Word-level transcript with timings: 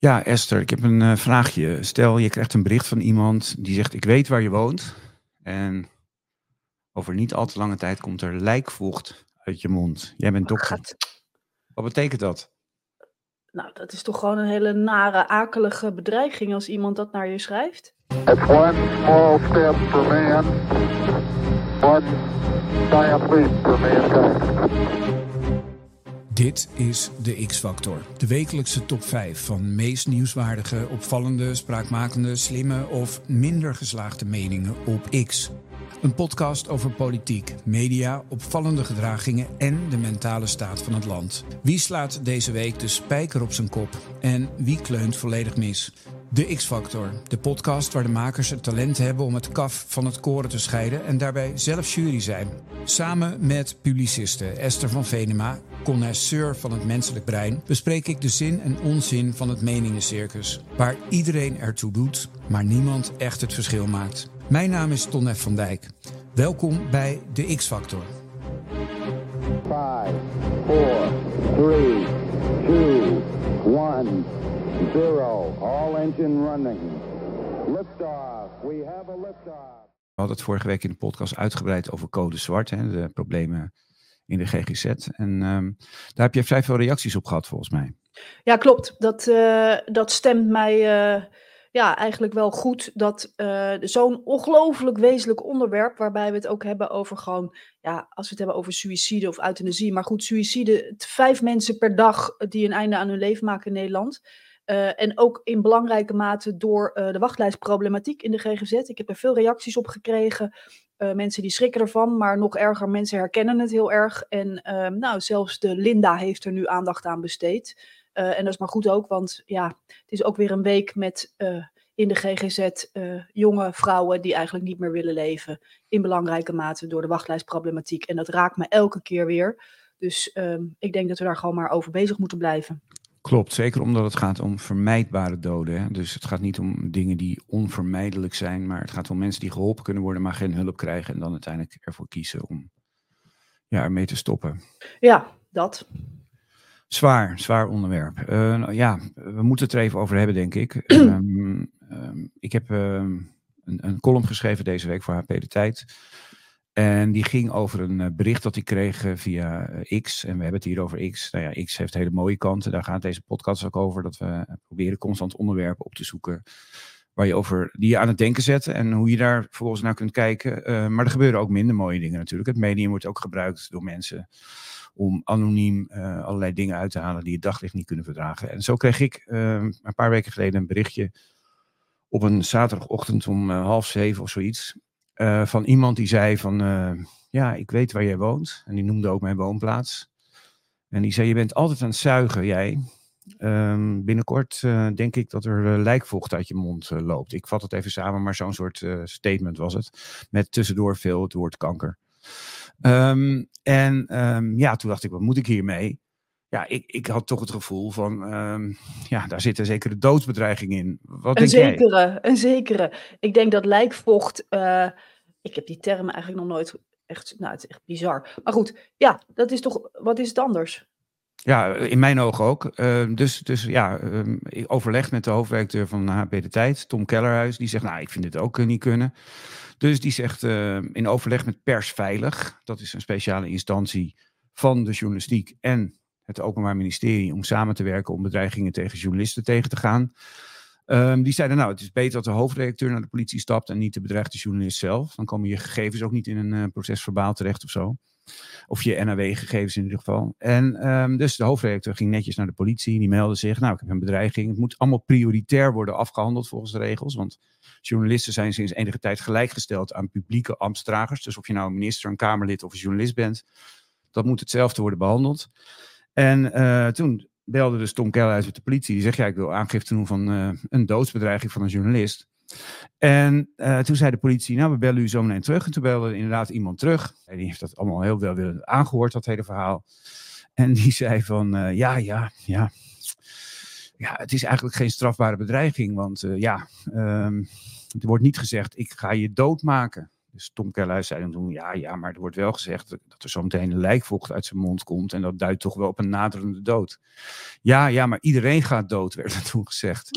Ja, 0.00 0.24
Esther, 0.24 0.60
ik 0.60 0.70
heb 0.70 0.82
een 0.82 1.00
uh, 1.00 1.16
vraagje. 1.16 1.82
Stel, 1.82 2.18
je 2.18 2.30
krijgt 2.30 2.54
een 2.54 2.62
bericht 2.62 2.86
van 2.86 3.00
iemand 3.00 3.64
die 3.64 3.74
zegt: 3.74 3.94
Ik 3.94 4.04
weet 4.04 4.28
waar 4.28 4.40
je 4.40 4.50
woont. 4.50 4.94
En 5.42 5.88
over 6.92 7.14
niet 7.14 7.34
al 7.34 7.46
te 7.46 7.58
lange 7.58 7.76
tijd 7.76 8.00
komt 8.00 8.22
er 8.22 8.40
lijkvocht 8.40 9.24
uit 9.38 9.60
je 9.60 9.68
mond. 9.68 10.14
Jij 10.16 10.32
bent 10.32 10.48
dokter. 10.48 10.78
Wat 11.74 11.84
betekent 11.84 12.20
dat? 12.20 12.52
Nou, 13.50 13.70
dat 13.72 13.92
is 13.92 14.02
toch 14.02 14.18
gewoon 14.18 14.38
een 14.38 14.48
hele 14.48 14.72
nare, 14.72 15.28
akelige 15.28 15.92
bedreiging 15.92 16.54
als 16.54 16.68
iemand 16.68 16.96
dat 16.96 17.12
naar 17.12 17.28
je 17.28 17.38
schrijft. 17.38 17.94
It's 18.26 18.48
one 18.48 18.74
small 19.02 19.38
step 19.50 19.74
for 19.74 20.06
man, 20.06 20.44
one 21.82 22.06
giant 22.90 23.30
leap 23.30 23.50
for 23.62 23.78
mankind. 23.78 25.19
Dit 26.40 26.68
is 26.74 27.10
de 27.22 27.46
X-Factor, 27.46 28.02
de 28.16 28.26
wekelijkse 28.26 28.86
top 28.86 29.02
5 29.02 29.44
van 29.44 29.74
meest 29.74 30.08
nieuwswaardige, 30.08 30.86
opvallende, 30.90 31.54
spraakmakende, 31.54 32.36
slimme 32.36 32.88
of 32.88 33.20
minder 33.26 33.74
geslaagde 33.74 34.24
meningen 34.24 34.74
op 34.86 35.24
X. 35.26 35.50
Een 36.02 36.14
podcast 36.14 36.68
over 36.68 36.90
politiek, 36.90 37.54
media, 37.64 38.24
opvallende 38.28 38.84
gedragingen 38.84 39.46
en 39.58 39.88
de 39.90 39.96
mentale 39.96 40.46
staat 40.46 40.82
van 40.82 40.94
het 40.94 41.04
land. 41.04 41.44
Wie 41.62 41.78
slaat 41.78 42.24
deze 42.24 42.52
week 42.52 42.78
de 42.78 42.88
spijker 42.88 43.42
op 43.42 43.52
zijn 43.52 43.68
kop 43.68 43.88
en 44.20 44.48
wie 44.56 44.80
kleunt 44.80 45.16
volledig 45.16 45.56
mis? 45.56 45.92
De 46.32 46.54
X-Factor, 46.54 47.10
de 47.28 47.38
podcast 47.38 47.92
waar 47.92 48.02
de 48.02 48.08
makers 48.08 48.50
het 48.50 48.62
talent 48.62 48.98
hebben 48.98 49.26
om 49.26 49.34
het 49.34 49.48
kaf 49.48 49.84
van 49.88 50.04
het 50.04 50.20
koren 50.20 50.50
te 50.50 50.58
scheiden 50.58 51.04
en 51.06 51.18
daarbij 51.18 51.52
zelf 51.54 51.94
jury 51.94 52.20
zijn. 52.20 52.48
Samen 52.84 53.46
met 53.46 53.76
publiciste 53.82 54.46
Esther 54.46 54.88
van 54.88 55.04
Venema, 55.04 55.58
connoisseur 55.84 56.56
van 56.56 56.72
het 56.72 56.84
menselijk 56.84 57.24
brein, 57.24 57.62
bespreek 57.66 58.08
ik 58.08 58.20
de 58.20 58.28
zin 58.28 58.60
en 58.60 58.80
onzin 58.80 59.34
van 59.34 59.48
het 59.48 59.60
meningencircus, 59.60 60.60
waar 60.76 60.96
iedereen 61.08 61.58
ertoe 61.58 61.92
doet, 61.92 62.28
maar 62.48 62.64
niemand 62.64 63.12
echt 63.16 63.40
het 63.40 63.54
verschil 63.54 63.86
maakt. 63.86 64.30
Mijn 64.50 64.70
naam 64.70 64.92
is 64.92 65.04
Ton 65.04 65.34
F. 65.34 65.42
van 65.42 65.54
Dijk. 65.54 65.88
Welkom 66.34 66.90
bij 66.90 67.20
de 67.32 67.54
X-Factor. 67.54 68.02
5, 69.66 70.14
4, 70.66 71.12
3, 71.56 72.06
2, 72.66 73.22
1, 73.74 74.24
0. 74.94 75.56
All 75.60 75.94
engine 75.94 76.50
running. 76.50 76.80
Liftoff. 77.66 78.50
We 78.62 78.84
have 78.86 79.10
a 79.10 79.16
liftoff. 79.16 79.88
We 80.14 80.14
hadden 80.14 80.36
het 80.36 80.44
vorige 80.44 80.66
week 80.66 80.84
in 80.84 80.90
de 80.90 80.96
podcast 80.96 81.36
uitgebreid 81.36 81.92
over 81.92 82.08
code 82.08 82.36
zwart, 82.36 82.70
hè, 82.70 82.90
de 82.90 83.08
problemen 83.08 83.72
in 84.26 84.38
de 84.38 84.46
GGZ. 84.46 84.84
En 84.84 85.42
um, 85.42 85.76
daar 86.14 86.26
heb 86.26 86.34
je 86.34 86.44
vrij 86.44 86.62
veel 86.62 86.76
reacties 86.76 87.16
op 87.16 87.26
gehad, 87.26 87.46
volgens 87.46 87.70
mij. 87.70 87.94
Ja, 88.42 88.56
klopt. 88.56 88.94
Dat, 88.98 89.26
uh, 89.26 89.76
dat 89.84 90.10
stemt 90.10 90.48
mij 90.48 91.14
uh, 91.14 91.22
ja, 91.70 91.96
eigenlijk 91.96 92.32
wel 92.32 92.50
goed 92.50 92.90
dat 92.94 93.32
uh, 93.36 93.74
zo'n 93.80 94.20
ongelooflijk 94.24 94.98
wezenlijk 94.98 95.44
onderwerp, 95.44 95.98
waarbij 95.98 96.28
we 96.30 96.36
het 96.36 96.46
ook 96.46 96.64
hebben 96.64 96.90
over 96.90 97.16
gewoon, 97.16 97.56
ja, 97.80 98.06
als 98.10 98.24
we 98.24 98.30
het 98.30 98.38
hebben 98.38 98.56
over 98.56 98.72
suïcide 98.72 99.28
of 99.28 99.38
euthanasie, 99.38 99.92
maar 99.92 100.04
goed, 100.04 100.24
suïcide, 100.24 100.94
vijf 100.96 101.42
mensen 101.42 101.78
per 101.78 101.96
dag 101.96 102.36
die 102.36 102.64
een 102.64 102.72
einde 102.72 102.96
aan 102.96 103.08
hun 103.08 103.18
leven 103.18 103.44
maken 103.44 103.66
in 103.66 103.72
Nederland. 103.72 104.20
Uh, 104.66 105.00
en 105.00 105.18
ook 105.18 105.40
in 105.44 105.62
belangrijke 105.62 106.14
mate 106.14 106.56
door 106.56 106.90
de 106.94 107.18
wachtlijstproblematiek 107.18 108.22
in 108.22 108.30
de 108.30 108.38
GGZ. 108.38 108.72
Ik 108.72 108.98
heb 108.98 109.08
er 109.08 109.16
veel 109.16 109.34
reacties 109.34 109.76
op 109.76 109.86
gekregen. 109.86 110.54
Mensen 110.96 111.42
die 111.42 111.50
schrikken 111.50 111.80
ervan, 111.80 112.16
maar 112.16 112.38
nog 112.38 112.56
erger, 112.56 112.88
mensen 112.88 113.18
herkennen 113.18 113.58
het 113.58 113.70
heel 113.70 113.92
erg. 113.92 114.22
En 114.28 114.62
ehm, 114.62 114.98
nou, 114.98 115.20
zelfs 115.20 115.58
de 115.58 115.76
Linda 115.76 116.16
heeft 116.16 116.44
er 116.44 116.52
nu 116.52 116.66
aandacht 116.66 117.06
aan 117.06 117.20
besteed. 117.20 117.76
Uh, 118.14 118.38
en 118.38 118.44
dat 118.44 118.52
is 118.52 118.58
maar 118.58 118.68
goed 118.68 118.88
ook, 118.88 119.08
want 119.08 119.42
ja, 119.44 119.66
het 119.86 120.12
is 120.12 120.24
ook 120.24 120.36
weer 120.36 120.50
een 120.50 120.62
week 120.62 120.94
met 120.94 121.34
uh, 121.38 121.64
in 121.94 122.08
de 122.08 122.14
GGZ 122.14 122.68
uh, 122.92 123.22
jonge 123.32 123.72
vrouwen 123.72 124.22
die 124.22 124.34
eigenlijk 124.34 124.64
niet 124.64 124.78
meer 124.78 124.92
willen 124.92 125.14
leven. 125.14 125.58
In 125.88 126.02
belangrijke 126.02 126.52
mate 126.52 126.86
door 126.86 127.02
de 127.02 127.08
wachtlijstproblematiek. 127.08 128.04
En 128.04 128.16
dat 128.16 128.28
raakt 128.28 128.56
me 128.56 128.66
elke 128.68 129.02
keer 129.02 129.26
weer. 129.26 129.62
Dus 129.98 130.30
um, 130.34 130.76
ik 130.78 130.92
denk 130.92 131.08
dat 131.08 131.18
we 131.18 131.24
daar 131.24 131.36
gewoon 131.36 131.54
maar 131.54 131.70
over 131.70 131.90
bezig 131.90 132.18
moeten 132.18 132.38
blijven. 132.38 132.82
Klopt, 133.20 133.52
zeker 133.52 133.80
omdat 133.80 134.04
het 134.04 134.16
gaat 134.16 134.40
om 134.40 134.58
vermijdbare 134.58 135.38
doden. 135.38 135.82
Hè? 135.82 135.90
Dus 135.90 136.14
het 136.14 136.24
gaat 136.24 136.40
niet 136.40 136.58
om 136.58 136.90
dingen 136.90 137.16
die 137.16 137.42
onvermijdelijk 137.46 138.34
zijn, 138.34 138.66
maar 138.66 138.80
het 138.80 138.90
gaat 138.90 139.10
om 139.10 139.18
mensen 139.18 139.40
die 139.40 139.50
geholpen 139.50 139.84
kunnen 139.84 140.02
worden, 140.02 140.22
maar 140.22 140.34
geen 140.34 140.54
hulp 140.54 140.76
krijgen 140.76 141.14
en 141.14 141.20
dan 141.20 141.30
uiteindelijk 141.30 141.76
ervoor 141.80 142.08
kiezen 142.08 142.48
om 142.48 142.70
ja, 143.68 143.82
ermee 143.82 144.06
te 144.06 144.16
stoppen. 144.16 144.60
Ja, 145.00 145.26
dat. 145.50 145.86
Zwaar, 146.92 147.38
zwaar 147.38 147.68
onderwerp. 147.68 148.18
Uh, 148.20 148.26
nou, 148.56 148.72
ja, 148.72 148.98
we 149.14 149.42
moeten 149.42 149.66
het 149.66 149.74
er 149.74 149.80
even 149.80 149.98
over 149.98 150.16
hebben, 150.16 150.34
denk 150.34 150.54
ik. 150.54 150.82
um, 150.86 151.70
um, 151.92 152.30
ik 152.38 152.52
heb 152.52 152.70
um, 152.70 153.32
een, 153.64 153.86
een, 153.86 154.00
column 154.00 154.26
geschreven 154.26 154.64
deze 154.64 154.88
week 154.88 155.02
voor 155.02 155.14
HP 155.14 155.28
De 155.28 155.46
Tijd. 155.46 155.84
En 156.72 157.12
die 157.12 157.24
ging 157.24 157.50
over 157.50 157.80
een 157.80 158.00
uh, 158.00 158.06
bericht 158.12 158.42
dat 158.42 158.56
ik 158.56 158.64
kreeg 158.64 159.04
uh, 159.04 159.12
via 159.16 159.70
X. 160.00 160.24
En 160.24 160.36
we 160.36 160.42
hebben 160.42 160.60
het 160.60 160.64
hier 160.64 160.80
over 160.80 161.10
X. 161.10 161.30
Nou 161.30 161.44
ja, 161.44 161.64
X 161.64 161.76
heeft 161.76 161.94
hele 161.94 162.10
mooie 162.10 162.36
kanten. 162.36 162.72
Daar 162.72 162.84
gaat 162.84 163.02
deze 163.02 163.22
podcast 163.22 163.64
ook 163.64 163.76
over. 163.76 164.02
Dat 164.02 164.16
we 164.16 164.56
proberen 164.66 164.98
constant 164.98 165.36
onderwerpen 165.36 165.84
op 165.84 165.94
te 165.94 166.04
zoeken. 166.04 166.42
Waar 167.12 167.26
je 167.26 167.34
over, 167.34 167.70
die 167.72 167.88
je 167.88 167.98
aan 167.98 168.08
het 168.08 168.18
denken 168.18 168.42
zet. 168.42 168.66
En 168.66 168.92
hoe 168.92 169.10
je 169.10 169.16
daar 169.16 169.42
vervolgens 169.42 169.82
naar 169.82 169.94
kunt 169.94 170.10
kijken. 170.10 170.62
maar 170.94 171.04
er 171.04 171.10
gebeuren 171.10 171.40
ook 171.40 171.48
minder 171.48 171.74
mooie 171.74 172.00
dingen 172.00 172.18
natuurlijk. 172.18 172.48
Het 172.48 172.58
medium 172.58 172.88
wordt 172.88 173.06
ook 173.06 173.20
gebruikt 173.20 173.70
door 173.70 173.82
mensen 173.82 174.28
om 174.94 175.20
anoniem 175.24 175.88
uh, 175.90 176.24
allerlei 176.24 176.52
dingen 176.52 176.76
uit 176.76 176.90
te 176.90 176.98
halen 176.98 177.24
die 177.24 177.32
het 177.32 177.42
daglicht 177.42 177.74
niet 177.74 177.86
kunnen 177.86 178.04
verdragen. 178.04 178.50
En 178.50 178.62
zo 178.62 178.76
kreeg 178.76 179.00
ik 179.00 179.24
uh, 179.26 179.52
een 179.54 179.94
paar 179.94 180.10
weken 180.10 180.32
geleden 180.32 180.60
een 180.60 180.66
berichtje 180.66 181.12
op 182.08 182.22
een 182.22 182.44
zaterdagochtend 182.44 183.26
om 183.26 183.50
uh, 183.50 183.62
half 183.62 183.86
zeven 183.86 184.22
of 184.22 184.30
zoiets. 184.30 184.76
van 185.44 185.64
iemand 185.64 185.96
die 185.96 186.06
zei 186.06 186.38
van, 186.38 186.58
ja, 187.30 187.54
ik 187.54 187.70
weet 187.70 187.92
waar 187.92 188.04
jij 188.04 188.16
woont. 188.16 188.62
En 188.66 188.74
die 188.74 188.84
noemde 188.84 189.08
ook 189.08 189.20
mijn 189.20 189.36
woonplaats. 189.36 190.10
En 190.88 191.02
die 191.02 191.12
zei, 191.12 191.28
je 191.28 191.34
bent 191.34 191.54
altijd 191.54 191.82
aan 191.82 191.88
het 191.88 191.96
zuigen, 191.96 192.46
jij. 192.46 192.78
Um, 193.38 194.04
binnenkort 194.04 194.60
denk 194.94 195.16
ik 195.16 195.30
dat 195.30 195.44
er 195.44 195.78
lijkvocht 195.78 196.34
uit 196.34 196.48
je 196.48 196.54
mond 196.54 196.90
loopt. 196.90 197.32
Ik 197.32 197.46
vat 197.46 197.62
het 197.62 197.72
even 197.72 197.90
samen, 197.90 198.22
maar 198.22 198.34
zo'n 198.34 198.54
soort 198.54 198.86
statement 199.04 199.56
was 199.56 199.74
het. 199.74 199.90
Met 200.30 200.52
tussendoor 200.52 200.96
veel 200.96 201.22
het 201.22 201.32
woord 201.32 201.56
kanker. 201.56 201.98
Um, 202.82 203.48
en 203.62 204.18
um, 204.18 204.58
ja, 204.58 204.76
toen 204.76 204.90
dacht 204.90 205.04
ik, 205.04 205.10
wat 205.10 205.20
moet 205.20 205.36
ik 205.36 205.46
hiermee? 205.46 206.00
Ja, 206.48 206.66
ik, 206.68 206.84
ik 206.86 207.06
had 207.06 207.26
toch 207.26 207.40
het 207.40 207.50
gevoel 207.50 207.90
van, 207.90 208.34
um, 208.34 208.76
ja, 209.08 209.26
daar 209.26 209.40
zit 209.40 209.58
een 209.58 209.66
zekere 209.66 209.98
doodsbedreiging 209.98 210.72
in. 210.72 210.98
Wat 211.02 211.40
een 211.40 211.48
denk 211.48 211.78
zekere, 211.78 211.96
jij? 211.96 212.18
een 212.22 212.36
zekere. 212.36 212.92
Ik 213.18 213.34
denk 213.34 213.52
dat 213.52 213.64
lijkvocht, 213.64 214.46
uh, 214.50 214.88
ik 215.42 215.54
heb 215.54 215.66
die 215.66 215.76
termen 215.76 216.14
eigenlijk 216.14 216.44
nog 216.44 216.52
nooit 216.56 216.74
echt, 217.06 217.34
nou, 217.38 217.52
het 217.52 217.64
is 217.64 217.70
echt 217.70 217.80
bizar. 217.84 218.40
Maar 218.44 218.52
goed, 218.52 218.92
ja, 218.96 219.22
dat 219.26 219.50
is 219.50 219.60
toch, 219.60 219.88
wat 219.92 220.18
is 220.18 220.28
het 220.28 220.38
anders? 220.38 220.88
Ja, 221.42 221.74
in 221.74 221.98
mijn 221.98 222.20
ogen 222.20 222.44
ook. 222.44 222.72
Uh, 222.76 223.06
dus, 223.14 223.38
dus 223.38 223.62
ja, 223.64 224.00
uh, 224.00 224.36
ik 224.42 224.72
overleg 224.72 225.10
met 225.10 225.24
de 225.24 225.30
hoofdwerkteur 225.30 225.88
van 225.88 226.08
HP 226.08 226.30
De 226.30 226.48
Tijd, 226.48 226.88
Tom 226.88 227.04
Kellerhuis. 227.04 227.56
Die 227.56 227.68
zegt, 227.68 227.84
nou, 227.84 228.00
ik 228.00 228.10
vind 228.10 228.24
dit 228.24 228.36
ook 228.36 228.58
uh, 228.58 228.66
niet 228.66 228.80
kunnen. 228.80 229.14
Dus 229.78 230.00
die 230.00 230.12
zegt 230.12 230.42
uh, 230.42 230.76
in 230.76 231.08
overleg 231.08 231.44
met 231.44 231.62
Persveilig, 231.62 232.60
dat 232.64 232.80
is 232.80 232.92
een 232.92 233.00
speciale 233.00 233.48
instantie 233.48 234.16
van 234.52 234.84
de 234.84 234.92
journalistiek 234.92 235.54
en 235.60 235.94
het 236.24 236.40
Openbaar 236.40 236.76
Ministerie, 236.76 237.32
om 237.32 237.44
samen 237.44 237.74
te 237.74 237.82
werken 237.82 238.14
om 238.14 238.22
bedreigingen 238.22 238.72
tegen 238.72 238.98
journalisten 238.98 239.44
tegen 239.44 239.70
te 239.70 239.76
gaan. 239.76 240.12
Um, 240.86 241.22
die 241.22 241.32
zeiden, 241.32 241.56
nou, 241.56 241.70
het 241.70 241.80
is 241.80 241.92
beter 241.92 242.12
dat 242.12 242.24
de 242.24 242.30
hoofdredacteur 242.30 242.90
naar 242.90 243.00
de 243.00 243.06
politie 243.06 243.40
stapt 243.40 243.68
en 243.68 243.78
niet 243.78 243.94
de 243.94 244.00
bedreigde 244.00 244.38
journalist 244.38 244.78
zelf. 244.78 245.14
Dan 245.14 245.24
komen 245.24 245.48
je 245.48 245.56
gegevens 245.56 246.02
ook 246.02 246.12
niet 246.12 246.26
in 246.26 246.36
een 246.36 246.52
uh, 246.52 246.64
procesverbaal 246.72 247.32
terecht 247.32 247.64
of 247.64 247.70
zo. 247.70 247.96
Of 248.66 248.82
je 248.82 249.04
NAW-gegevens 249.04 249.76
in 249.76 249.82
ieder 249.82 249.98
geval. 249.98 250.34
En 250.38 250.88
um, 250.88 251.16
dus 251.16 251.36
de 251.36 251.44
hoofdredacteur 251.44 251.94
ging 251.96 252.10
netjes 252.10 252.36
naar 252.36 252.46
de 252.46 252.52
politie. 252.52 252.98
Die 252.98 253.08
meldde 253.08 253.34
zich, 253.34 253.60
nou, 253.60 253.72
ik 253.74 253.80
heb 253.80 253.88
een 253.88 253.98
bedreiging. 253.98 254.48
Het 254.48 254.58
moet 254.58 254.78
allemaal 254.78 255.02
prioritair 255.06 255.72
worden 255.72 255.96
afgehandeld 255.96 256.48
volgens 256.48 256.72
de 256.72 256.78
regels. 256.78 257.14
Want 257.14 257.38
journalisten 257.80 258.32
zijn 258.32 258.52
sinds 258.52 258.72
enige 258.72 258.98
tijd 258.98 259.20
gelijkgesteld 259.20 259.92
aan 259.92 260.10
publieke 260.10 260.56
ambtsdragers. 260.56 261.22
Dus 261.22 261.38
of 261.38 261.46
je 261.46 261.52
nou 261.52 261.66
een 261.66 261.74
minister, 261.74 262.10
een 262.10 262.16
Kamerlid 262.16 262.62
of 262.62 262.72
een 262.72 262.78
journalist 262.78 263.14
bent, 263.14 263.44
dat 264.10 264.24
moet 264.24 264.40
hetzelfde 264.40 264.80
worden 264.80 264.98
behandeld. 264.98 265.50
En 266.12 266.50
uh, 266.54 266.88
toen 266.88 267.28
belde 267.44 267.78
dus 267.78 267.92
Tom 267.92 268.10
Keller 268.10 268.32
uit 268.32 268.44
met 268.44 268.54
de 268.54 268.60
politie. 268.60 268.94
Die 268.94 269.02
zegt, 269.02 269.16
ja, 269.16 269.26
ik 269.26 269.34
wil 269.34 269.54
aangifte 269.54 269.94
doen 269.94 270.06
van 270.06 270.30
uh, 270.30 270.50
een 270.68 270.86
doodsbedreiging 270.86 271.52
van 271.52 271.62
een 271.62 271.68
journalist. 271.68 272.28
En 272.98 273.50
uh, 273.56 273.78
toen 273.78 273.96
zei 273.96 274.10
de 274.10 274.16
politie, 274.16 274.56
nou, 274.56 274.70
we 274.70 274.78
bellen 274.78 275.02
u 275.02 275.08
zo 275.08 275.22
meteen 275.22 275.40
terug. 275.40 275.64
En 275.66 275.70
toen 275.72 275.82
belde 275.82 276.14
inderdaad 276.14 276.48
iemand 276.48 276.78
terug. 276.78 277.14
En 277.26 277.36
die 277.36 277.46
heeft 277.46 277.60
dat 277.60 277.76
allemaal 277.76 278.00
heel 278.00 278.18
wel 278.18 278.64
aangehoord, 278.64 279.12
dat 279.12 279.24
hele 279.24 279.44
verhaal. 279.44 279.84
En 280.54 280.72
die 280.72 280.92
zei 280.92 281.22
van, 281.22 281.56
uh, 281.56 281.76
ja, 281.76 281.96
ja, 281.96 282.30
ja. 282.44 282.70
Ja, 283.96 284.14
het 284.16 284.32
is 284.32 284.42
eigenlijk 284.42 284.74
geen 284.74 284.90
strafbare 284.90 285.36
bedreiging. 285.36 285.94
Want 285.94 286.22
uh, 286.22 286.38
ja, 286.38 286.68
um, 286.94 287.48
er 288.00 288.06
wordt 288.06 288.22
niet 288.22 288.38
gezegd, 288.38 288.78
ik 288.78 288.92
ga 288.92 289.12
je 289.12 289.32
doodmaken. 289.32 290.10
Dus 290.32 290.50
Tom 290.54 290.70
Kerluis 290.70 291.06
zei 291.06 291.20
dan 291.20 291.30
toen, 291.30 291.50
ja, 291.50 291.72
ja, 291.72 291.96
maar 291.96 292.12
er 292.12 292.20
wordt 292.20 292.36
wel 292.36 292.52
gezegd 292.52 292.90
dat 292.90 293.22
er 293.22 293.30
zo 293.30 293.42
meteen 293.42 293.70
een 293.70 293.80
lijkvocht 293.80 294.32
uit 294.32 294.44
zijn 294.44 294.60
mond 294.60 294.84
komt. 294.84 295.12
En 295.12 295.22
dat 295.22 295.38
duidt 295.38 295.60
toch 295.60 295.74
wel 295.74 295.88
op 295.88 295.98
een 295.98 296.08
naderende 296.08 296.62
dood. 296.62 296.98
Ja, 297.62 297.86
ja, 297.86 298.06
maar 298.06 298.18
iedereen 298.20 298.62
gaat 298.62 298.88
dood, 298.88 299.14
werd 299.20 299.34
er 299.34 299.42
toen 299.42 299.66
gezegd. 299.66 300.10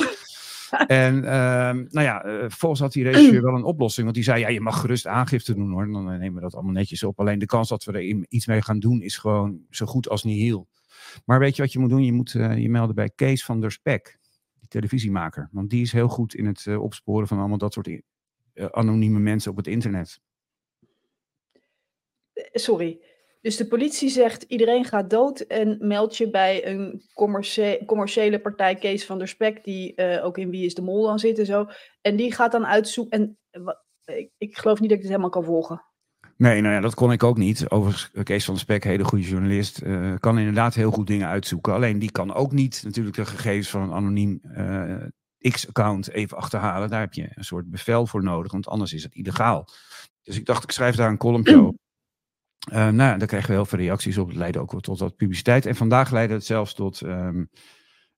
En 0.88 1.16
uh, 1.16 1.24
nou 1.72 2.02
ja, 2.02 2.26
uh, 2.26 2.46
volgens 2.50 2.82
had 2.82 2.92
die 2.92 3.04
regisseur 3.04 3.42
wel 3.42 3.56
een 3.56 3.64
oplossing. 3.64 4.04
Want 4.04 4.16
die 4.16 4.26
zei, 4.26 4.40
ja, 4.40 4.48
je 4.48 4.62
mag 4.62 4.80
gerust 4.80 5.08
aangifte 5.08 5.54
doen 5.54 5.72
hoor. 5.72 5.92
Dan 5.92 6.06
nemen 6.06 6.34
we 6.34 6.42
dat 6.42 6.54
allemaal 6.54 6.72
netjes 6.72 7.04
op. 7.04 7.20
Alleen 7.20 7.40
de 7.40 7.46
kans 7.46 7.70
dat 7.70 7.84
we 7.84 7.92
er 7.92 8.02
iets 8.30 8.48
mee 8.48 8.62
gaan 8.62 8.80
doen 8.80 9.02
is 9.02 9.18
gewoon 9.18 9.66
zo 9.70 9.86
goed 9.86 10.10
als 10.10 10.24
niet 10.24 10.42
heel. 10.42 10.68
Maar 11.26 11.40
weet 11.40 11.56
je 11.56 11.62
wat 11.62 11.72
je 11.72 11.80
moet 11.80 11.90
doen? 11.90 12.04
Je 12.04 12.14
moet 12.14 12.34
uh, 12.34 12.58
je 12.58 12.70
melden 12.70 12.96
bij 12.96 13.10
Kees 13.16 13.46
van 13.46 13.62
der 13.62 13.72
Spek, 13.72 14.20
die 14.60 14.68
televisiemaker. 14.68 15.50
Want 15.52 15.70
die 15.70 15.82
is 15.82 15.92
heel 15.92 16.08
goed 16.08 16.36
in 16.36 16.46
het 16.46 16.78
opsporen 16.78 17.28
van 17.28 17.40
allemaal 17.40 17.58
dat 17.58 17.74
soort 17.74 18.02
anonieme 18.72 19.20
mensen 19.20 19.52
op 19.52 19.58
het 19.58 19.68
internet. 19.68 20.20
Sorry. 22.52 23.00
Dus 23.44 23.58
de 23.58 23.68
politie 23.68 24.10
zegt 24.10 24.44
iedereen 24.44 24.86
gaat 24.86 25.10
dood 25.10 25.40
en 25.40 25.78
meld 25.80 26.18
je 26.18 26.30
bij 26.30 26.68
een 26.68 27.04
commercie 27.14 27.86
commerciële 27.86 28.40
partij, 28.40 28.76
Kees 28.76 29.06
van 29.06 29.18
der 29.18 29.28
Spek, 29.28 29.64
die 29.64 29.94
uh, 29.96 30.26
ook 30.26 30.38
in 30.38 30.50
Wie 30.50 30.66
is 30.66 30.76
de 30.76 30.82
Mol 30.82 31.04
dan 31.04 31.20
zit 31.20 31.40
en 31.40 31.46
zo. 31.46 31.68
En 32.02 32.16
die 32.16 32.34
gaat 32.34 32.52
dan 32.52 32.66
uitzoeken. 32.66 33.20
En 33.20 33.38
ik, 34.16 34.32
ik 34.38 34.58
geloof 34.58 34.80
niet 34.80 34.90
dat 34.90 34.98
ik 34.98 35.04
dit 35.04 35.12
helemaal 35.12 35.32
kan 35.32 35.44
volgen. 35.44 35.84
Nee, 36.38 36.62
nou 36.62 36.74
ja, 36.74 36.82
dat 36.82 36.94
kon 36.94 37.12
ik 37.12 37.24
ook 37.24 37.38
niet. 37.38 37.70
Overigens, 37.70 38.12
Kees 38.24 38.46
van 38.46 38.54
der 38.54 38.64
Spek, 38.64 38.84
hele 38.84 39.04
goede 39.04 39.28
journalist, 39.28 39.82
uh, 39.82 40.14
kan 40.20 40.38
inderdaad 40.38 40.74
heel 40.74 40.92
goed 40.92 41.08
dingen 41.08 41.28
uitzoeken. 41.28 41.74
Alleen 41.74 42.00
die 42.00 42.12
kan 42.12 42.34
ook 42.34 42.52
niet 42.52 42.82
natuurlijk 42.84 43.16
de 43.16 43.26
gegevens 43.26 43.70
van 43.70 43.82
een 43.82 43.94
anoniem 43.94 44.40
uh, 44.44 44.96
X-account 45.52 46.10
even 46.10 46.38
achterhalen. 46.38 46.90
Daar 46.90 47.00
heb 47.00 47.14
je 47.14 47.32
een 47.34 47.44
soort 47.44 47.70
bevel 47.70 48.08
voor 48.08 48.24
nodig, 48.24 48.52
want 48.52 48.68
anders 48.68 48.94
is 48.94 49.04
het 49.04 49.16
illegaal. 49.16 49.68
Dus 50.22 50.38
ik 50.38 50.46
dacht, 50.46 50.64
ik 50.64 50.72
schrijf 50.72 50.96
daar 50.96 51.10
een 51.10 51.18
column 51.18 51.60
op. 51.66 51.76
Uh, 52.72 52.90
nou 52.90 53.18
daar 53.18 53.28
kregen 53.28 53.48
we 53.48 53.54
heel 53.54 53.66
veel 53.66 53.80
reacties 53.80 54.18
op. 54.18 54.28
Het 54.28 54.38
leidde 54.38 54.60
ook 54.60 54.82
tot 54.82 55.00
wat 55.00 55.16
publiciteit. 55.16 55.66
En 55.66 55.76
vandaag 55.76 56.12
leidde 56.12 56.34
het 56.34 56.46
zelfs 56.46 56.74
tot 56.74 57.02
um, 57.02 57.50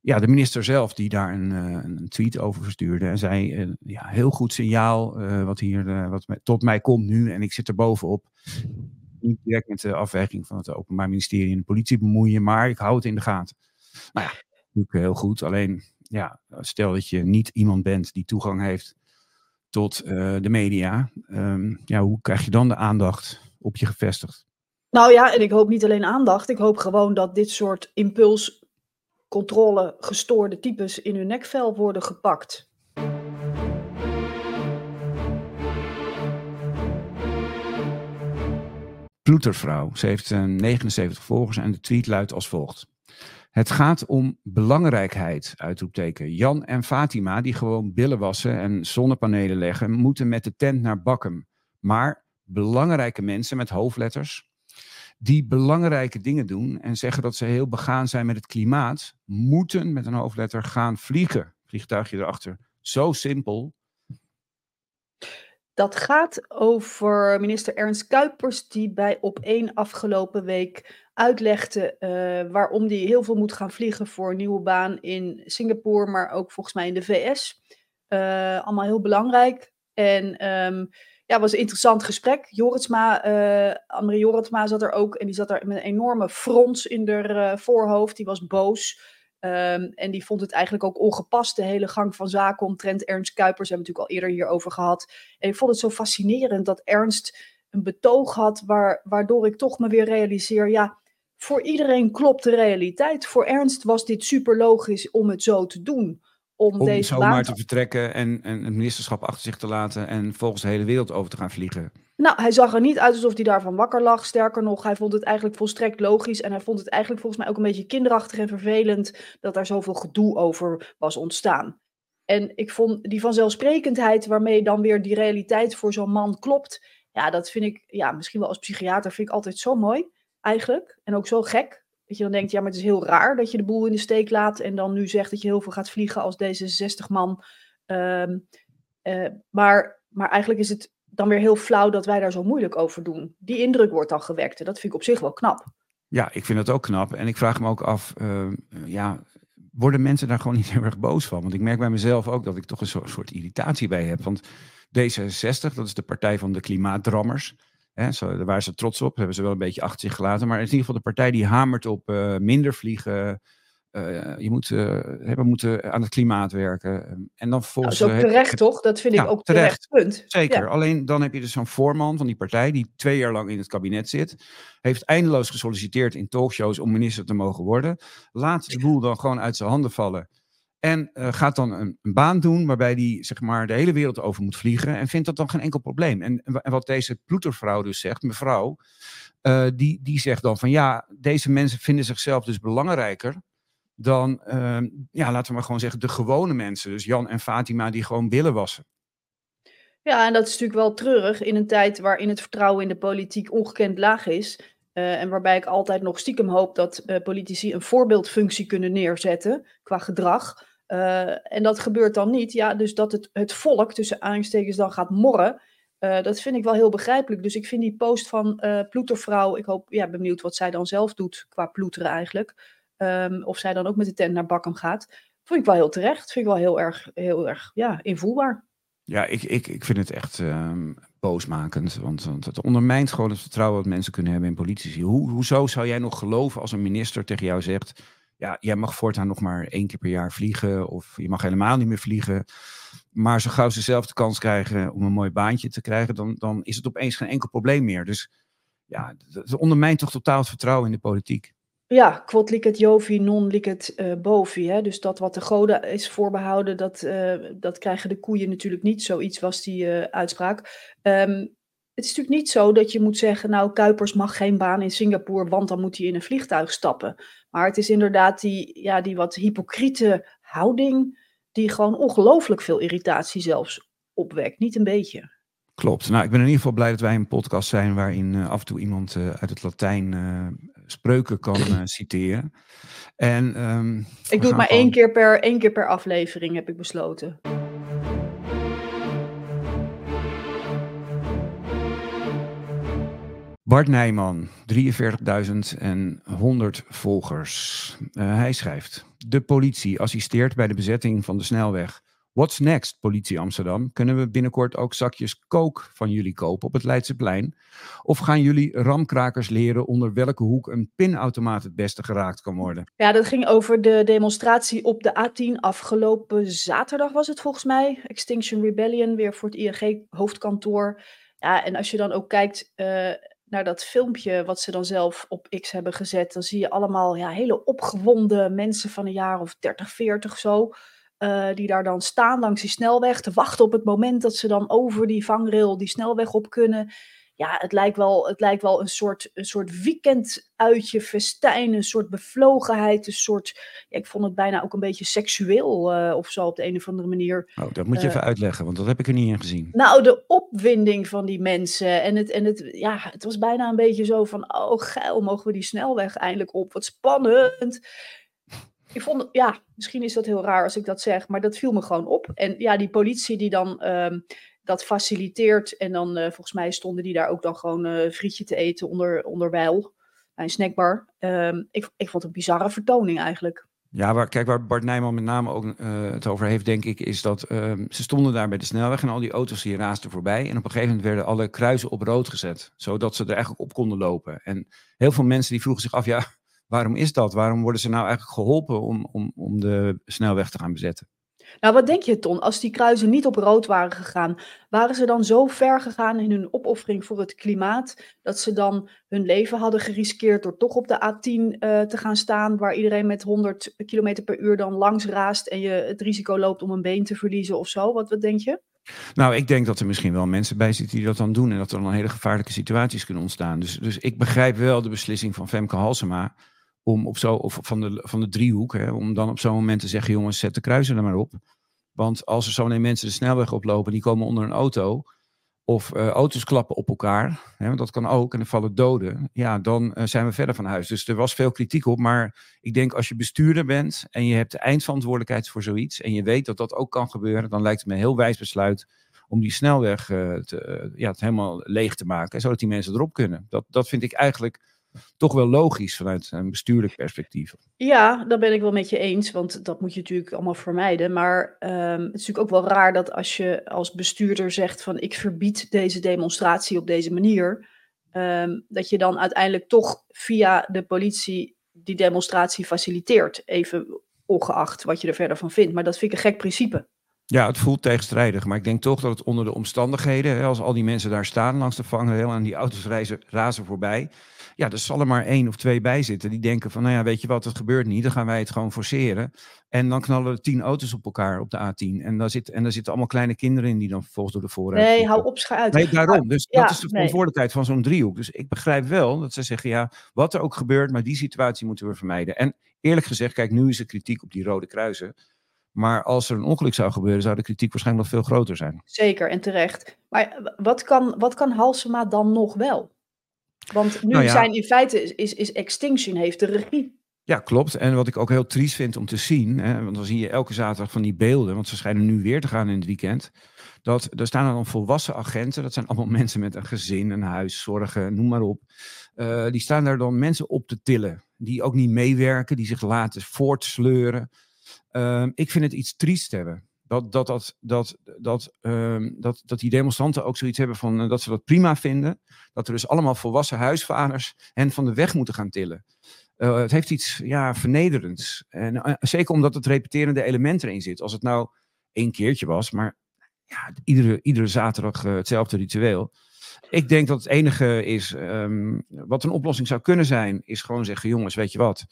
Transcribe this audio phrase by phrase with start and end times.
[0.01, 3.07] ja, de minister zelf, die daar een, uh, een tweet over verstuurde.
[3.07, 7.31] En zei: uh, ja, heel goed signaal wat hier wat tot mij komt nu.
[7.31, 8.30] En ik zit er bovenop.
[9.19, 12.77] Niet direct met de afweging van het Openbaar Ministerie en de politie bemoeien, maar ik
[12.77, 13.57] hou het in de gaten.
[14.13, 14.33] Nou ja,
[14.74, 15.44] natuurlijk heel goed.
[15.44, 18.95] Alleen, ja, stel dat je niet iemand bent die toegang heeft
[19.69, 21.09] tot de media.
[21.30, 23.53] Um, ja, hoe krijg je dan de aandacht?
[23.65, 24.45] Op je gevestigd.
[24.89, 26.50] Nou ja, en ik hoop niet alleen aandacht.
[26.50, 32.69] Ik hoop gewoon dat dit soort impulscontrole gestoorde types in hun nekvel worden gepakt.
[39.21, 39.89] Ploetervrouw.
[39.94, 42.88] Ze heeft 79 volgers en de tweet luidt als volgt.
[43.51, 46.33] Het gaat om belangrijkheid, uitroepteken.
[46.33, 51.01] Jan en Fatima, die gewoon billen wassen en zonnepanelen leggen, moeten met de tent naar
[51.01, 51.47] Bakkum.
[51.79, 54.50] Maar belangrijke mensen met hoofdletters,
[55.18, 59.94] die belangrijke dingen doen en zeggen dat ze heel begaan zijn met het klimaat, moeten
[59.94, 61.53] met een hoofdletter gaan vliegen.
[61.65, 62.57] Vliegtuigje erachter.
[62.81, 63.74] Zo simpel.
[65.74, 72.88] Dat gaat over minister Ernst Kuipers, die bij op één afgelopen week uitlegde uh, waarom
[72.88, 76.75] die heel veel moet gaan vliegen voor een nieuwe baan in Singapore, maar ook volgens
[76.75, 77.62] mij in de VS.
[78.07, 79.74] Eh, allemaal heel belangrijk.
[79.94, 80.89] En um,
[81.25, 82.48] ja, was een interessant gesprek.
[82.50, 85.16] Joritsma, uh, Annemarie Joritsma zat er ook.
[85.16, 88.18] En die zat er met een enorme frons in haar uh, voorhoofd.
[88.18, 89.00] Die was boos.
[89.39, 93.33] Um, en die vond het eigenlijk ook ongepast, de hele gang van zaken omtrent Ernst
[93.33, 93.69] Kuipers.
[93.69, 95.12] Hebben we natuurlijk al eerder hierover gehad.
[95.39, 97.38] En ik vond het zo fascinerend dat Ernst
[97.69, 100.98] een betoog had, waar, waardoor ik toch me weer realiseer, ja,
[101.38, 103.25] voor iedereen klopt de realiteit.
[103.25, 106.22] Voor Ernst was dit super logisch om het zo te doen
[106.55, 110.33] om, om deze zomaar te vertrekken en, en het ministerschap achter zich te laten en
[110.33, 111.91] volgens de hele wereld over te gaan vliegen.
[112.17, 114.25] Nou, hij zag er niet uit alsof hij daarvan wakker lag.
[114.25, 116.41] Sterker nog, hij vond het eigenlijk volstrekt logisch.
[116.41, 119.65] En hij vond het eigenlijk volgens mij ook een beetje kinderachtig en vervelend dat daar
[119.65, 121.79] zoveel gedoe over was ontstaan.
[122.25, 126.85] En ik vond die vanzelfsprekendheid waarmee dan weer die realiteit voor zo'n man klopt.
[127.11, 130.07] Ja, dat vind ik, ja, misschien wel als psychiater vind ik altijd zo mooi,
[130.41, 130.99] eigenlijk.
[131.03, 131.84] En ook zo gek.
[132.05, 133.91] Dat je dan denkt, ja, maar het is heel raar dat je de boel in
[133.91, 136.67] de steek laat en dan nu zegt dat je heel veel gaat vliegen als deze
[136.67, 137.43] 60 man.
[137.85, 138.47] Um,
[139.03, 142.77] uh, maar, maar eigenlijk is het dan weer heel flauw dat wij daar zo moeilijk
[142.77, 143.35] over doen.
[143.39, 145.65] Die indruk wordt dan gewekt en dat vind ik op zich wel knap.
[146.07, 147.13] Ja, ik vind dat ook knap.
[147.13, 148.51] En ik vraag me ook af, uh,
[148.85, 149.23] ja,
[149.71, 151.41] worden mensen daar gewoon niet heel erg boos van?
[151.41, 154.24] Want ik merk bij mezelf ook dat ik toch een soort, soort irritatie bij heb.
[154.24, 154.41] Want
[155.00, 157.55] D66, dat is de partij van de klimaatdrammers.
[157.95, 160.47] Hè, zo, daar waren ze trots op, hebben ze wel een beetje achter zich gelaten.
[160.47, 163.41] Maar in ieder geval de partij die hamert op uh, minder vliegen.
[163.91, 164.99] Uh, je moet, uh,
[165.35, 167.29] we moeten aan het klimaat werken.
[167.35, 168.81] En dan volgens, nou, dat is ook terecht, toch?
[168.81, 169.87] Dat vind ja, ik ook terecht.
[169.89, 170.23] terecht punt.
[170.27, 170.63] Zeker.
[170.63, 170.67] Ja.
[170.67, 173.57] Alleen dan heb je dus zo'n voorman van die partij, die twee jaar lang in
[173.57, 174.35] het kabinet zit.
[174.81, 177.97] Heeft eindeloos gesolliciteerd in talkshows om minister te mogen worden.
[178.31, 180.29] Laat de boel dan gewoon uit zijn handen vallen.
[180.86, 184.20] En uh, gaat dan een, een, baan doen waarbij hij zeg maar, de hele wereld
[184.20, 184.98] over moet vliegen.
[184.98, 186.22] En vindt dat dan geen enkel probleem.
[186.22, 188.77] En, en wat deze ploetervrouw dus zegt, mevrouw,
[189.42, 193.36] uh, die, die zegt dan van ja, deze mensen vinden zichzelf dus belangrijker
[193.96, 194.77] dan, uh,
[195.12, 196.92] ja, laten we maar gewoon zeggen, de gewone mensen.
[196.92, 198.86] Dus Jan en Fatima die gewoon willen wassen.
[200.01, 202.98] Ja, en dat is natuurlijk wel treurig in een tijd waarin het vertrouwen in de
[202.98, 204.60] politiek ongekend laag is.
[204.94, 209.98] Uh, en waarbij ik altijd nog stiekem hoop dat politici een voorbeeldfunctie kunnen neerzetten qua
[209.98, 210.74] gedrag.
[210.88, 212.51] Uh, en dat gebeurt dan niet.
[212.51, 215.62] Ja, dus dat het, het volk tussen aanstekens dan gaat morren.
[216.00, 217.44] Uh, dat vind ik wel heel begrijpelijk.
[217.44, 219.56] Dus ik vind die post van uh, Ploetervrouw.
[219.56, 222.84] Ik hoop, ja, ben benieuwd wat zij dan zelf doet qua ploeteren eigenlijk.
[222.98, 225.08] Um, of zij dan ook met de tent naar Bakken gaat.
[225.44, 226.32] Vind ik wel heel terecht.
[226.32, 228.65] Vind ik wel heel erg, heel erg ja, invoelbaar.
[229.04, 231.96] Ja, ik, ik, ik vind het echt um, boosmakend.
[231.96, 235.04] Want, want het ondermijnt gewoon het vertrouwen dat mensen kunnen hebben in politici.
[235.04, 238.04] Hoe, hoezo zou jij nog geloven als een minister tegen jou zegt...
[238.38, 240.88] ja, jij mag voortaan nog maar één keer per jaar vliegen...
[240.88, 242.46] of je mag helemaal niet meer vliegen...
[243.12, 246.36] Maar zo gauw ze zelf de kans krijgen om een mooi baantje te krijgen, dan,
[246.38, 248.06] dan is het opeens geen enkel probleem meer.
[248.06, 248.32] Dus
[248.86, 251.54] ja, het ondermijnt toch totaal het vertrouwen in de politiek.
[251.88, 254.70] Ja, quod licet Jovi, non licet uh, bovi.
[254.70, 254.82] Hè?
[254.82, 259.04] Dus dat wat de goden is voorbehouden, dat, uh, dat krijgen de koeien natuurlijk niet.
[259.04, 260.94] Zoiets was die uh, uitspraak.
[261.01, 261.56] Um,
[261.95, 264.91] het is natuurlijk niet zo dat je moet zeggen, nou, Kuipers mag geen baan in
[264.91, 267.15] Singapore, want dan moet hij in een vliegtuig stappen.
[267.49, 271.19] Maar het is inderdaad die, ja, die wat hypocriete houding,
[271.51, 274.59] die gewoon ongelooflijk veel irritatie zelfs opwekt.
[274.59, 275.33] Niet een beetje.
[275.75, 276.09] Klopt.
[276.09, 278.59] Nou, ik ben in ieder geval blij dat wij een podcast zijn waarin uh, af
[278.59, 280.47] en toe iemand uh, uit het Latijn uh,
[280.85, 282.53] spreuken kan citeren.
[283.15, 286.77] En, um, ik doe het maar één, keer per, één keer per aflevering, heb ik
[286.77, 287.39] besloten.
[293.67, 294.48] Bart Nijman, 43.100
[296.88, 297.98] volgers.
[298.13, 302.01] hij schrijft: De politie assisteert bij de bezetting van de snelweg.
[302.34, 303.93] What's next, politie Amsterdam?
[303.93, 307.55] Kunnen we binnenkort ook zakjes kook van jullie kopen op het Leidseplein?
[308.01, 312.91] Of gaan jullie ramkrakers leren onder welke hoek een pinautomaat het beste geraakt kan worden?
[312.95, 318.00] Ja, dat ging over de demonstratie op de A10 afgelopen zaterdag was het volgens mij.
[318.03, 321.01] Extinction Rebellion, weer voor het ING-hoofdkantoor.
[321.38, 322.72] Ja, en als je dan ook kijkt...
[322.75, 323.12] Uh,
[323.55, 327.15] naar dat filmpje wat ze dan zelf op X hebben gezet, dan zie je allemaal
[327.15, 330.69] ja, hele opgewonden mensen van een jaar of 30, 40 zo.
[331.19, 334.47] Uh, die daar dan staan langs die snelweg te wachten op het moment dat ze
[334.47, 336.91] dan over die vangrail die snelweg op kunnen.
[337.36, 342.10] Ja, het lijkt wel, het lijkt wel een soort, een soort weekenduitje, festijn, een soort
[342.10, 343.54] bevlogenheid, een soort,
[343.89, 346.75] ja, ik vond het bijna ook een beetje seksueel uh, of zo op de een
[346.75, 347.51] of andere manier.
[347.62, 349.70] Oh, dat moet je uh, even uitleggen, want dat heb ik er niet in gezien.
[349.72, 353.75] Nou, de opwinding van die mensen en het, en het, ja, het was bijna een
[353.75, 357.80] beetje zo van, oh geil, mogen we die snelweg eindelijk op, wat spannend
[358.96, 361.72] ik vond, ja, misschien is dat heel raar als ik dat zeg, maar dat viel
[361.72, 362.32] me gewoon op.
[362.34, 364.25] En ja, die politie die dan um,
[364.65, 368.43] dat faciliteert en dan uh, volgens mij stonden die daar ook dan gewoon uh, frietje
[368.43, 369.93] te eten onder, onderwijl
[370.34, 371.05] bij een snackbar.
[371.19, 373.67] Um, ik, ik vond het een bizarre vertoning eigenlijk.
[373.89, 375.74] Ja, waar, kijk, waar Bart Nijman met name ook uh,
[376.12, 379.10] het over heeft, denk ik, is dat uh, ze stonden daar bij de snelweg en
[379.10, 380.50] al die auto's die raasten voorbij.
[380.50, 383.62] En op een gegeven moment werden alle kruisen op rood gezet, zodat ze er eigenlijk
[383.62, 384.41] op konden lopen.
[384.43, 384.67] En
[384.98, 386.25] heel veel mensen die vroegen zich af, ja,
[386.67, 387.34] Waarom is dat?
[387.34, 391.07] Waarom worden ze nou eigenlijk geholpen om, om, om de snelweg te gaan bezetten?
[391.59, 392.39] Nou, wat denk je, Ton?
[392.39, 394.35] Als die kruisen niet op rood waren gegaan,
[394.69, 398.89] waren ze dan zo ver gegaan in hun opoffering voor het klimaat, dat ze dan
[399.09, 403.07] hun leven hadden geriskeerd door toch op de A10 uh, te gaan staan, waar iedereen
[403.07, 406.81] met 100 km per uur dan langs raast en je het risico loopt om een
[406.81, 407.93] been te verliezen of zo?
[407.93, 408.59] Wat, wat denk je?
[409.13, 411.57] Nou, ik denk dat er misschien wel mensen bij zitten die dat dan doen en
[411.57, 413.59] dat er dan hele gevaarlijke situaties kunnen ontstaan.
[413.59, 416.35] Dus, dus ik begrijp wel de beslissing van Femke Halsema
[416.88, 419.80] om op zo, of van de, van de driehoek, hè, om dan op zo'n moment
[419.80, 421.34] te zeggen, jongens, zet de kruisen er maar op.
[421.92, 425.04] Want als er zo ineens mensen de snelweg oplopen, die komen onder een auto,
[425.63, 429.60] of uh, auto's klappen op elkaar, hè, dat kan ook, en er vallen doden, ja,
[429.60, 430.88] dan uh, zijn we verder van huis.
[430.88, 434.36] Dus er was veel kritiek op, maar ik denk als je bestuurder bent en je
[434.36, 437.80] hebt de eindverantwoordelijkheid voor zoiets, en je weet dat dat ook kan gebeuren, dan lijkt
[437.80, 438.88] het me een heel wijs besluit
[439.27, 443.13] om die snelweg uh, te, ja, het helemaal leeg te maken, zodat die mensen erop
[443.13, 443.46] kunnen.
[443.50, 444.75] Dat, dat vind ik eigenlijk
[445.17, 447.53] toch wel logisch vanuit een bestuurlijk perspectief.
[447.75, 451.13] Ja, daar ben ik wel met je eens, want dat moet je natuurlijk allemaal vermijden.
[451.13, 454.99] Maar um, het is natuurlijk ook wel raar dat als je als bestuurder zegt van
[454.99, 457.67] ik verbied deze demonstratie op deze manier,
[458.13, 465.01] um, dat je dan uiteindelijk toch via de politie die demonstratie faciliteert, even ongeacht wat
[465.01, 465.73] je er verder van vindt.
[465.73, 466.87] Maar dat vind ik een gek principe.
[467.25, 470.73] Ja, het voelt tegenstrijdig, maar ik denk toch dat het onder de omstandigheden, als al
[470.73, 474.09] die mensen daar staan langs de vangrail en die auto's reizen, razen voorbij,
[474.55, 477.03] ja, er zal er maar één of twee bij zitten die denken van, nou ja,
[477.03, 479.31] weet je wat, het gebeurt niet, dan gaan wij het gewoon forceren.
[479.69, 482.03] En dan knallen er tien auto's op elkaar op de A10.
[482.05, 484.50] En daar, zit, en daar zitten allemaal kleine kinderen in die dan vervolgens door de
[484.50, 485.13] voorruit Nee, zitten.
[485.13, 485.74] hou op, scha uit.
[485.74, 486.27] Nee, daarom.
[486.27, 487.65] Dus ja, dat is de verantwoordelijkheid nee.
[487.65, 488.15] van zo'n driehoek.
[488.15, 491.67] Dus ik begrijp wel dat ze zeggen, ja, wat er ook gebeurt, maar die situatie
[491.67, 492.35] moeten we vermijden.
[492.35, 495.13] En eerlijk gezegd, kijk, nu is er kritiek op die rode kruisen.
[495.71, 498.81] Maar als er een ongeluk zou gebeuren, zou de kritiek waarschijnlijk nog veel groter zijn.
[498.85, 499.97] Zeker en terecht.
[500.09, 502.94] Maar wat kan, wat kan Halsema dan nog wel?
[503.74, 504.31] Want nu nou ja.
[504.31, 507.03] zijn in feite is, is, Extinction heeft de regie.
[507.24, 507.75] Ja, klopt.
[507.75, 510.29] En wat ik ook heel triest vind om te zien, hè, want dan zie je
[510.29, 513.31] elke zaterdag van die beelden, want ze schijnen nu weer te gaan in het weekend.
[513.81, 517.62] Dat er staan dan volwassen agenten, dat zijn allemaal mensen met een gezin, een huis,
[517.62, 518.62] zorgen, noem maar op.
[519.15, 522.81] Uh, die staan daar dan mensen op te tillen, die ook niet meewerken, die zich
[522.81, 524.29] laten voortsleuren.
[524.91, 526.69] Uh, ik vind het iets triest hebben.
[526.88, 531.22] Dat, dat, dat, dat, dat, ehm, dat, dat die demonstranten ook zoiets hebben van dat
[531.22, 532.20] ze dat prima vinden.
[532.54, 535.86] Dat er dus allemaal volwassen huisvaders hen van de weg moeten gaan tillen.
[536.36, 538.46] het heeft iets ja, vernederends.
[538.50, 541.01] En zeker omdat het repeterende element erin zit.
[541.01, 541.48] Als het nou
[541.92, 542.98] één keertje was, maar
[543.46, 546.12] ja, iedere, iedere zaterdag hetzelfde ritueel.
[546.70, 550.86] Ik denk dat het enige is, um, wat een oplossing zou kunnen zijn, is gewoon
[550.86, 551.86] zeggen, jongens, weet je wat,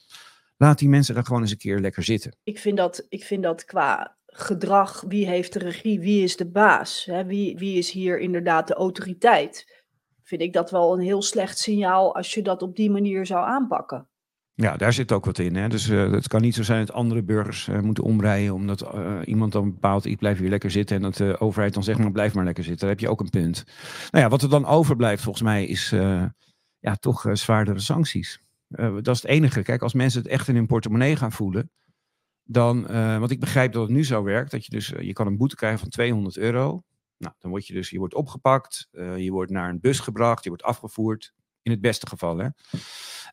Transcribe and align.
laat 0.57 0.79
die 0.79 0.89
mensen 0.89 1.15
daar 1.15 1.25
gewoon 1.25 1.41
eens 1.41 1.51
een 1.51 1.57
keer 1.57 1.79
lekker 1.79 2.03
zitten. 2.03 2.35
Ik 2.43 2.59
vind 2.59 2.77
dat, 2.77 3.05
ik 3.09 3.23
vind 3.23 3.43
dat 3.43 3.65
qua 3.65 4.17
gedrag, 4.33 5.03
wie 5.07 5.27
heeft 5.27 5.53
de 5.53 5.59
regie, 5.59 5.99
wie 5.99 6.23
is 6.23 6.35
de 6.35 6.49
baas, 6.49 7.05
hè? 7.05 7.25
Wie, 7.25 7.57
wie 7.57 7.77
is 7.77 7.91
hier 7.91 8.19
inderdaad 8.19 8.67
de 8.67 8.73
autoriteit, 8.73 9.83
vind 10.23 10.41
ik 10.41 10.53
dat 10.53 10.71
wel 10.71 10.93
een 10.93 11.03
heel 11.03 11.21
slecht 11.21 11.57
signaal 11.57 12.15
als 12.15 12.33
je 12.33 12.41
dat 12.41 12.61
op 12.61 12.75
die 12.75 12.91
manier 12.91 13.25
zou 13.25 13.45
aanpakken. 13.45 14.07
Ja, 14.55 14.77
daar 14.77 14.93
zit 14.93 15.11
ook 15.11 15.25
wat 15.25 15.39
in. 15.39 15.55
Hè? 15.55 15.69
Dus 15.69 15.89
uh, 15.89 16.11
het 16.11 16.27
kan 16.27 16.41
niet 16.41 16.55
zo 16.55 16.63
zijn 16.63 16.85
dat 16.85 16.95
andere 16.95 17.23
burgers 17.23 17.67
uh, 17.67 17.79
moeten 17.79 18.03
omrijden 18.03 18.53
omdat 18.53 18.93
uh, 18.95 19.19
iemand 19.25 19.51
dan 19.51 19.71
bepaalt, 19.73 20.05
ik 20.05 20.17
blijf 20.17 20.37
hier 20.37 20.49
lekker 20.49 20.71
zitten 20.71 20.95
en 20.95 21.01
dat 21.01 21.15
de 21.15 21.39
overheid 21.39 21.73
dan 21.73 21.83
zegt, 21.83 21.99
maar 21.99 22.11
blijf 22.11 22.33
maar 22.33 22.45
lekker 22.45 22.63
zitten. 22.63 22.81
Daar 22.81 22.95
heb 22.95 22.99
je 22.99 23.09
ook 23.09 23.19
een 23.19 23.29
punt. 23.29 23.63
Nou 24.11 24.23
ja, 24.23 24.29
wat 24.29 24.41
er 24.41 24.49
dan 24.49 24.65
overblijft 24.65 25.23
volgens 25.23 25.43
mij 25.43 25.65
is 25.65 25.89
ja, 26.79 26.95
toch 26.99 27.25
zwaardere 27.33 27.79
sancties. 27.79 28.41
dat 29.01 29.07
is 29.07 29.21
het 29.21 29.31
enige. 29.31 29.61
Kijk, 29.61 29.81
als 29.81 29.93
mensen 29.93 30.21
het 30.21 30.31
echt 30.31 30.47
in 30.47 30.55
hun 30.55 30.67
portemonnee 30.67 31.15
gaan 31.15 31.31
voelen, 31.31 31.71
dan, 32.43 32.87
want 33.19 33.31
ik 33.31 33.39
begrijp 33.39 33.73
dat 33.73 33.81
het 33.81 33.91
nu 33.91 34.05
zo 34.05 34.23
werkt, 34.23 34.51
dat 34.51 34.65
je 34.65 34.71
dus, 34.71 34.87
je 34.87 35.13
kan 35.13 35.27
een 35.27 35.37
boete 35.37 35.55
krijgen 35.55 35.79
van 35.79 35.89
200 35.89 36.37
euro. 36.37 36.83
Nou, 37.17 37.33
dan 37.39 37.51
word 37.51 37.67
je 37.67 37.73
dus, 37.73 37.89
je 37.89 37.97
wordt 37.97 38.13
opgepakt, 38.13 38.87
je 39.17 39.31
wordt 39.31 39.51
naar 39.51 39.69
een 39.69 39.79
bus 39.79 39.99
gebracht, 39.99 40.43
je 40.43 40.49
wordt 40.49 40.63
afgevoerd, 40.63 41.33
in 41.61 41.71
het 41.71 41.81
beste 41.81 42.07
geval. 42.07 42.37
Hè? 42.37 42.47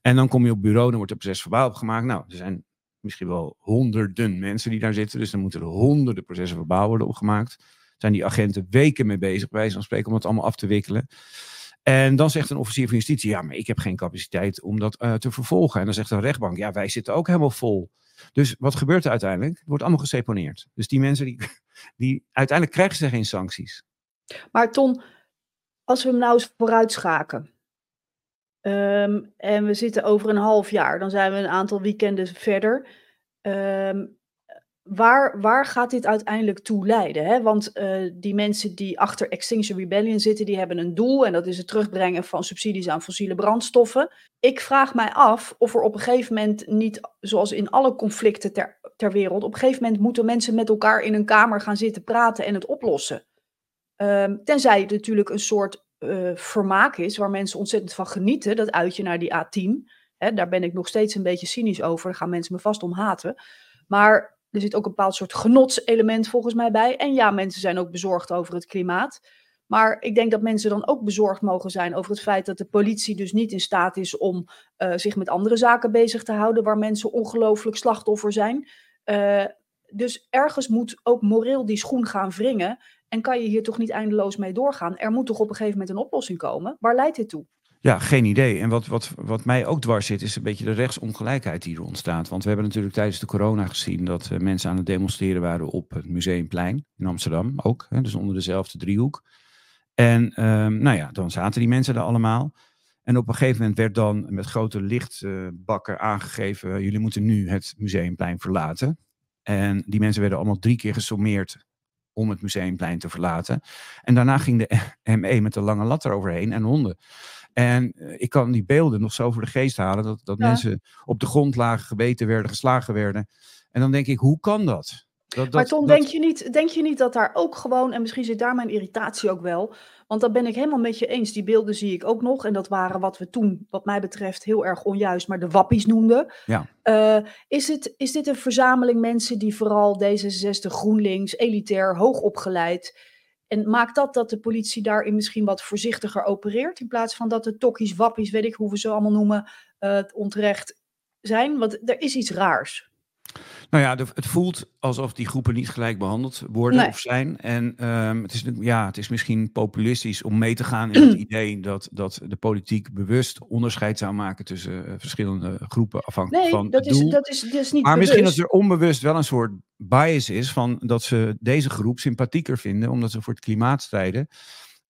En 0.03 0.17
dan 0.17 0.29
kom 0.29 0.45
je 0.45 0.51
op 0.51 0.63
bureau, 0.63 0.89
dan 0.89 0.97
wordt 0.97 1.11
er 1.11 1.17
procesverbaal 1.17 1.69
opgemaakt. 1.69 2.07
Nou, 2.07 2.25
er 2.29 2.37
zijn 2.37 2.65
misschien 3.01 3.29
wel 3.29 3.57
honderden 3.59 4.39
mensen 4.39 4.71
die 4.71 4.81
daar 4.81 4.95
zitten. 4.95 5.19
Dus 5.19 5.31
dan 5.31 5.41
moeten 5.41 5.61
er 5.61 5.67
honderden 5.67 6.25
processen 6.25 6.57
verbaal 6.57 6.89
worden 6.89 7.07
opgemaakt. 7.07 7.65
Zijn 7.97 8.13
die 8.13 8.25
agenten 8.25 8.67
weken 8.71 9.07
mee 9.07 9.19
bezig, 9.19 9.49
bij 9.49 9.61
wijze 9.61 9.75
van 9.75 9.83
spreken, 9.83 10.09
om 10.09 10.15
het 10.15 10.25
allemaal 10.25 10.45
af 10.45 10.55
te 10.55 10.67
wikkelen. 10.67 11.07
En 11.83 12.17
dan 12.17 12.31
zegt 12.31 12.51
een 12.51 12.57
officier 12.57 12.87
van 12.87 12.97
justitie, 12.97 13.31
ja, 13.31 13.43
maar 13.43 13.55
ik 13.55 13.67
heb 13.67 13.79
geen 13.79 13.97
capaciteit 13.97 14.63
om 14.63 14.79
dat 14.79 15.03
uh, 15.03 15.15
te 15.15 15.31
vervolgen. 15.31 15.79
En 15.81 15.85
dan 15.85 15.95
zegt 15.95 16.09
de 16.09 16.21
rechtbank, 16.21 16.57
ja, 16.57 16.73
wij 16.73 16.89
zitten 16.89 17.15
ook 17.15 17.27
helemaal 17.27 17.51
vol. 17.51 17.91
Dus 18.33 18.57
wat 18.59 18.75
gebeurt 18.75 19.05
er 19.05 19.11
uiteindelijk? 19.11 19.59
Het 19.59 19.67
wordt 19.67 19.83
allemaal 19.83 20.01
geseponeerd. 20.01 20.67
Dus 20.75 20.89
die 20.89 21.01
mensen, 21.01 21.25
die, 21.25 21.39
die 21.97 22.25
uiteindelijk 22.33 22.77
krijgen 22.77 22.97
ze 22.97 23.09
geen 23.09 23.25
sancties. 23.25 23.83
Maar 24.53 24.73
Ton, 24.73 25.03
als 25.85 26.03
we 26.03 26.11
hem 26.11 26.19
nou 26.19 26.33
eens 26.33 26.55
vooruitschaken. 26.57 27.51
Ehm, 28.61 29.23
en 29.37 29.65
we 29.65 29.75
zitten 29.75 30.03
over 30.03 30.31
een 30.31 30.37
half 30.37 30.71
jaar, 30.71 30.99
dan 30.99 31.11
zijn 31.11 31.33
we 31.33 31.39
een 31.39 31.49
aantal 31.49 31.81
weekenden 31.81 32.27
verder. 32.27 32.89
Ehm, 33.41 34.07
waar, 34.95 35.41
waar 35.41 35.67
gaat 35.67 35.91
dit 35.91 36.07
uiteindelijk 36.07 36.59
toe 36.59 36.87
leiden? 36.87 37.27
Hè? 37.27 37.43
Want 37.43 37.71
uh, 37.75 38.11
die 38.15 38.35
mensen 38.35 38.75
die 38.75 39.01
achter 39.01 39.29
Extinction 39.29 39.79
Rebellion 39.79 40.21
zitten, 40.21 40.47
die 40.47 40.59
hebben 40.59 40.79
een 40.79 40.95
doel 40.95 41.27
en 41.27 41.33
dat 41.33 41.47
is 41.47 41.59
het 41.59 41.67
terugbrengen 41.67 42.25
van 42.25 42.45
subsidies 42.45 42.89
aan 42.89 43.03
fossiele 43.03 43.35
brandstoffen. 43.35 44.11
Ik 44.41 44.61
vraag 44.61 44.95
mij 44.95 45.13
af 45.13 45.55
of 45.59 45.75
er 45.75 45.81
op 45.81 45.95
een 45.95 46.01
gegeven 46.01 46.35
moment 46.35 46.67
niet, 46.67 47.01
zoals 47.21 47.53
in 47.53 47.71
alle 47.71 47.95
conflicten 47.95 48.53
ter, 48.53 48.81
ter 48.97 49.13
wereld, 49.13 49.45
op 49.45 49.53
een 49.53 49.59
gegeven 49.59 49.83
moment 49.83 50.01
moeten 50.01 50.25
mensen 50.25 50.55
met 50.55 50.69
elkaar 50.69 51.01
in 51.01 51.15
een 51.15 51.25
kamer 51.25 51.61
gaan 51.61 51.77
zitten 51.77 52.05
praten 52.05 52.45
en 52.45 52.55
het 52.55 52.67
oplossen. 52.67 53.25
Um, 53.97 54.45
tenzij 54.45 54.81
het 54.81 54.91
natuurlijk 54.91 55.29
een 55.29 55.39
soort 55.39 55.85
uh, 55.99 56.31
vermaak 56.35 56.97
is, 56.97 57.17
waar 57.17 57.31
mensen 57.31 57.59
ontzettend 57.59 57.93
van 57.93 58.07
genieten, 58.07 58.57
dat 58.57 58.71
uitje 58.71 59.03
naar 59.03 59.19
die 59.19 59.35
A10. 59.35 59.93
Hè, 60.17 60.33
daar 60.33 60.49
ben 60.49 60.63
ik 60.63 60.73
nog 60.73 60.89
steeds 60.89 61.15
een 61.15 61.23
beetje 61.23 61.47
cynisch 61.47 61.83
over. 61.83 62.07
Daar 62.07 62.15
gaan 62.15 62.31
mensen 62.31 62.55
me 62.55 62.61
vast 62.61 62.83
om 62.83 62.93
haten. 62.93 63.35
Maar 63.87 64.39
er 64.51 64.61
zit 64.61 64.75
ook 64.75 64.85
een 64.85 64.95
bepaald 64.95 65.15
soort 65.15 65.35
genotselement 65.35 66.29
volgens 66.29 66.55
mij 66.55 66.71
bij. 66.71 66.97
En 66.97 67.15
ja, 67.15 67.31
mensen 67.31 67.61
zijn 67.61 67.79
ook 67.79 67.91
bezorgd 67.91 68.33
over 68.33 68.55
het 68.55 68.67
klimaat. 68.67 69.21
Maar 69.67 69.97
ik 70.01 70.15
denk 70.15 70.31
dat 70.31 70.43
mensen 70.43 70.71
dan 70.71 70.87
ook 70.87 71.05
bezorgd 71.05 71.41
mogen 71.41 71.71
zijn 71.71 71.95
over 71.95 72.11
het 72.11 72.21
feit 72.21 72.47
dat 72.47 72.59
de 72.59 72.65
politie 72.65 73.17
dus 73.17 73.33
niet 73.33 73.53
in 73.53 73.61
staat 73.61 73.97
is 73.97 74.17
om 74.17 74.45
uh, 74.79 74.93
zich 74.97 75.17
met 75.17 75.29
andere 75.29 75.57
zaken 75.57 75.93
bezig 75.93 76.23
te 76.23 76.33
houden, 76.33 76.63
waar 76.63 76.79
mensen 76.79 77.13
ongelooflijk 77.13 77.77
slachtoffer 77.77 78.33
zijn. 78.33 78.69
Uh, 79.05 79.45
dus 79.87 80.27
ergens 80.31 80.69
moet 80.69 81.01
ook 81.03 81.23
moreel 81.23 81.67
die 81.67 81.77
schoen 81.77 82.07
gaan 82.07 82.31
wringen. 82.31 82.79
En 83.09 83.21
kan 83.21 83.43
je 83.43 83.49
hier 83.49 83.63
toch 83.63 83.79
niet 83.79 83.91
eindeloos 83.91 84.37
mee 84.37 84.53
doorgaan? 84.53 84.97
Er 84.97 85.11
moet 85.11 85.27
toch 85.27 85.39
op 85.39 85.49
een 85.49 85.57
gegeven 85.57 85.79
moment 85.79 85.97
een 85.97 86.05
oplossing 86.05 86.39
komen? 86.39 86.77
Waar 86.81 86.95
leidt 86.95 87.17
dit 87.17 87.29
toe? 87.29 87.47
Ja, 87.83 87.99
geen 87.99 88.25
idee. 88.25 88.61
En 88.61 88.69
wat, 88.69 88.87
wat, 88.87 89.13
wat 89.17 89.45
mij 89.45 89.67
ook 89.67 89.81
dwars 89.81 90.07
zit, 90.07 90.23
is 90.23 90.37
een 90.37 90.43
beetje 90.43 90.65
de 90.65 90.73
rechtsongelijkheid 90.73 91.63
die 91.63 91.77
er 91.77 91.83
ontstaat. 91.83 92.29
Want 92.29 92.43
we 92.43 92.49
hebben 92.49 92.67
natuurlijk 92.67 92.95
tijdens 92.95 93.19
de 93.19 93.27
corona 93.27 93.67
gezien 93.67 94.05
dat 94.05 94.31
uh, 94.33 94.39
mensen 94.39 94.71
aan 94.71 94.77
het 94.77 94.87
demonstreren 94.87 95.41
waren 95.41 95.69
op 95.69 95.91
het 95.91 96.09
Museumplein 96.09 96.85
in 96.97 97.07
Amsterdam 97.07 97.53
ook. 97.57 97.87
Hè, 97.89 98.01
dus 98.01 98.15
onder 98.15 98.35
dezelfde 98.35 98.79
driehoek. 98.79 99.25
En 99.95 100.45
um, 100.45 100.79
nou 100.79 100.97
ja, 100.97 101.11
dan 101.13 101.31
zaten 101.31 101.61
die 101.61 101.69
mensen 101.69 101.95
er 101.95 102.01
allemaal. 102.01 102.53
En 103.03 103.17
op 103.17 103.29
een 103.29 103.35
gegeven 103.35 103.61
moment 103.61 103.79
werd 103.79 103.95
dan 103.95 104.35
met 104.35 104.47
grote 104.47 104.83
lichtbakken 104.83 105.95
uh, 105.95 106.01
aangegeven: 106.01 106.83
jullie 106.83 106.99
moeten 106.99 107.25
nu 107.25 107.49
het 107.49 107.75
Museumplein 107.77 108.39
verlaten. 108.39 108.99
En 109.43 109.83
die 109.87 110.01
mensen 110.01 110.21
werden 110.21 110.39
allemaal 110.39 110.59
drie 110.59 110.77
keer 110.77 110.95
gesommeerd 110.95 111.65
om 112.13 112.31
het 112.31 112.43
museumplein 112.43 112.99
te 112.99 113.09
verlaten. 113.09 113.61
En 114.03 114.15
daarna 114.15 114.39
ging 114.39 114.67
de 114.67 115.17
ME 115.17 115.41
met 115.41 115.55
de 115.55 115.61
lange 115.61 115.85
lat 115.85 116.05
eroverheen 116.05 116.53
en 116.53 116.63
honden. 116.63 116.99
En 117.53 117.93
uh, 117.95 118.15
ik 118.21 118.29
kan 118.29 118.53
die 118.53 118.65
beelden 118.65 119.01
nog 119.01 119.13
zo 119.13 119.31
voor 119.31 119.43
de 119.43 119.49
geest 119.49 119.77
halen 119.77 120.05
dat, 120.05 120.21
dat 120.25 120.39
ja. 120.39 120.47
mensen 120.47 120.83
op 121.05 121.21
de 121.21 121.27
grond 121.27 121.57
lagen, 121.57 121.87
gebeten 121.87 122.27
werden, 122.27 122.51
geslagen 122.51 122.95
werden. 122.95 123.29
En 123.71 123.81
dan 123.81 123.91
denk 123.91 124.07
ik, 124.07 124.19
hoe 124.19 124.41
kan 124.41 124.67
dat? 124.67 125.07
dat 125.29 125.53
maar 125.53 125.65
Tom, 125.65 125.87
dat... 125.87 125.97
denk, 125.97 126.09
je 126.09 126.19
niet, 126.19 126.53
denk 126.53 126.69
je 126.69 126.83
niet 126.83 126.99
dat 126.99 127.13
daar 127.13 127.31
ook 127.33 127.57
gewoon, 127.57 127.93
en 127.93 128.01
misschien 128.01 128.25
zit 128.25 128.39
daar 128.39 128.55
mijn 128.55 128.69
irritatie 128.69 129.31
ook 129.31 129.41
wel, 129.41 129.75
want 130.11 130.23
dat 130.23 130.33
ben 130.33 130.47
ik 130.47 130.55
helemaal 130.55 130.79
met 130.79 130.99
je 130.99 131.07
eens. 131.07 131.33
Die 131.33 131.43
beelden 131.43 131.75
zie 131.75 131.93
ik 131.93 132.05
ook 132.05 132.23
nog. 132.23 132.45
En 132.45 132.53
dat 132.53 132.69
waren 132.69 133.01
wat 133.01 133.19
we 133.19 133.31
toen, 133.31 133.67
wat 133.71 133.85
mij 133.85 134.01
betreft, 134.01 134.45
heel 134.45 134.67
erg 134.67 134.83
onjuist, 134.83 135.29
maar 135.29 135.39
de 135.39 135.49
wappies 135.49 135.87
noemden. 135.87 136.33
Ja. 136.47 136.67
Uh, 136.85 137.27
is, 137.49 137.69
het, 137.69 137.95
is 137.97 138.13
dit 138.13 138.27
een 138.27 138.37
verzameling 138.37 139.01
mensen 139.01 139.39
die 139.39 139.57
vooral 139.57 140.03
D66, 140.05 140.67
GroenLinks, 140.67 141.37
elitair, 141.37 141.97
hoogopgeleid. 141.97 142.99
En 143.51 143.71
maakt 143.71 143.95
dat 143.95 144.15
dat 144.15 144.31
de 144.31 144.39
politie 144.39 144.83
daarin 144.83 145.15
misschien 145.15 145.45
wat 145.45 145.63
voorzichtiger 145.63 146.25
opereert? 146.25 146.81
In 146.81 146.89
plaats 146.89 147.15
van 147.15 147.29
dat 147.29 147.45
de 147.45 147.57
tokkies, 147.57 147.95
wappies, 147.95 148.31
weet 148.31 148.45
ik 148.45 148.55
hoe 148.55 148.71
we 148.71 148.79
ze 148.79 148.89
allemaal 148.89 149.11
noemen, 149.11 149.51
uh, 149.81 150.03
onterecht 150.15 150.81
zijn? 151.21 151.59
Want 151.59 151.91
er 151.91 152.01
is 152.01 152.15
iets 152.15 152.31
raars. 152.31 152.91
Nou 153.71 153.85
ja, 153.85 153.97
het 154.15 154.27
voelt 154.27 154.71
alsof 154.79 155.13
die 155.13 155.27
groepen 155.27 155.55
niet 155.55 155.69
gelijk 155.69 155.99
behandeld 155.99 156.43
worden 156.51 156.81
nee. 156.81 156.89
of 156.89 156.99
zijn. 156.99 157.39
En 157.39 157.87
um, 157.89 158.23
het, 158.23 158.33
is, 158.33 158.45
ja, 158.61 158.87
het 158.87 158.99
is 158.99 159.09
misschien 159.09 159.53
populistisch 159.53 160.23
om 160.23 160.39
mee 160.39 160.55
te 160.55 160.65
gaan 160.65 160.93
in 160.93 161.03
het 161.03 161.19
idee 161.29 161.61
dat, 161.61 161.89
dat 161.93 162.21
de 162.27 162.37
politiek 162.37 162.93
bewust 162.93 163.41
onderscheid 163.49 163.99
zou 163.99 164.13
maken 164.13 164.45
tussen 164.45 164.73
uh, 164.73 164.95
verschillende 164.99 165.57
groepen 165.69 166.01
afhankelijk 166.01 166.43
nee, 166.43 166.53
van 166.53 166.71
dat 166.71 166.85
het 166.85 166.95
doel. 166.95 167.07
Is, 167.07 167.13
dat 167.13 167.29
is, 167.29 167.41
dat 167.41 167.61
is 167.61 167.73
niet 167.73 167.83
maar 167.85 167.95
bewust. 167.95 168.13
misschien 168.13 168.37
dat 168.37 168.51
er 168.51 168.59
onbewust 168.59 169.03
wel 169.03 169.17
een 169.17 169.25
soort 169.25 169.53
bias 169.83 170.31
is 170.31 170.53
van 170.53 170.81
dat 170.85 171.03
ze 171.03 171.37
deze 171.41 171.71
groep 171.71 171.99
sympathieker 171.99 172.59
vinden 172.59 172.91
omdat 172.91 173.11
ze 173.11 173.23
voor 173.23 173.33
het 173.33 173.43
klimaat 173.43 173.83
strijden. 173.83 174.29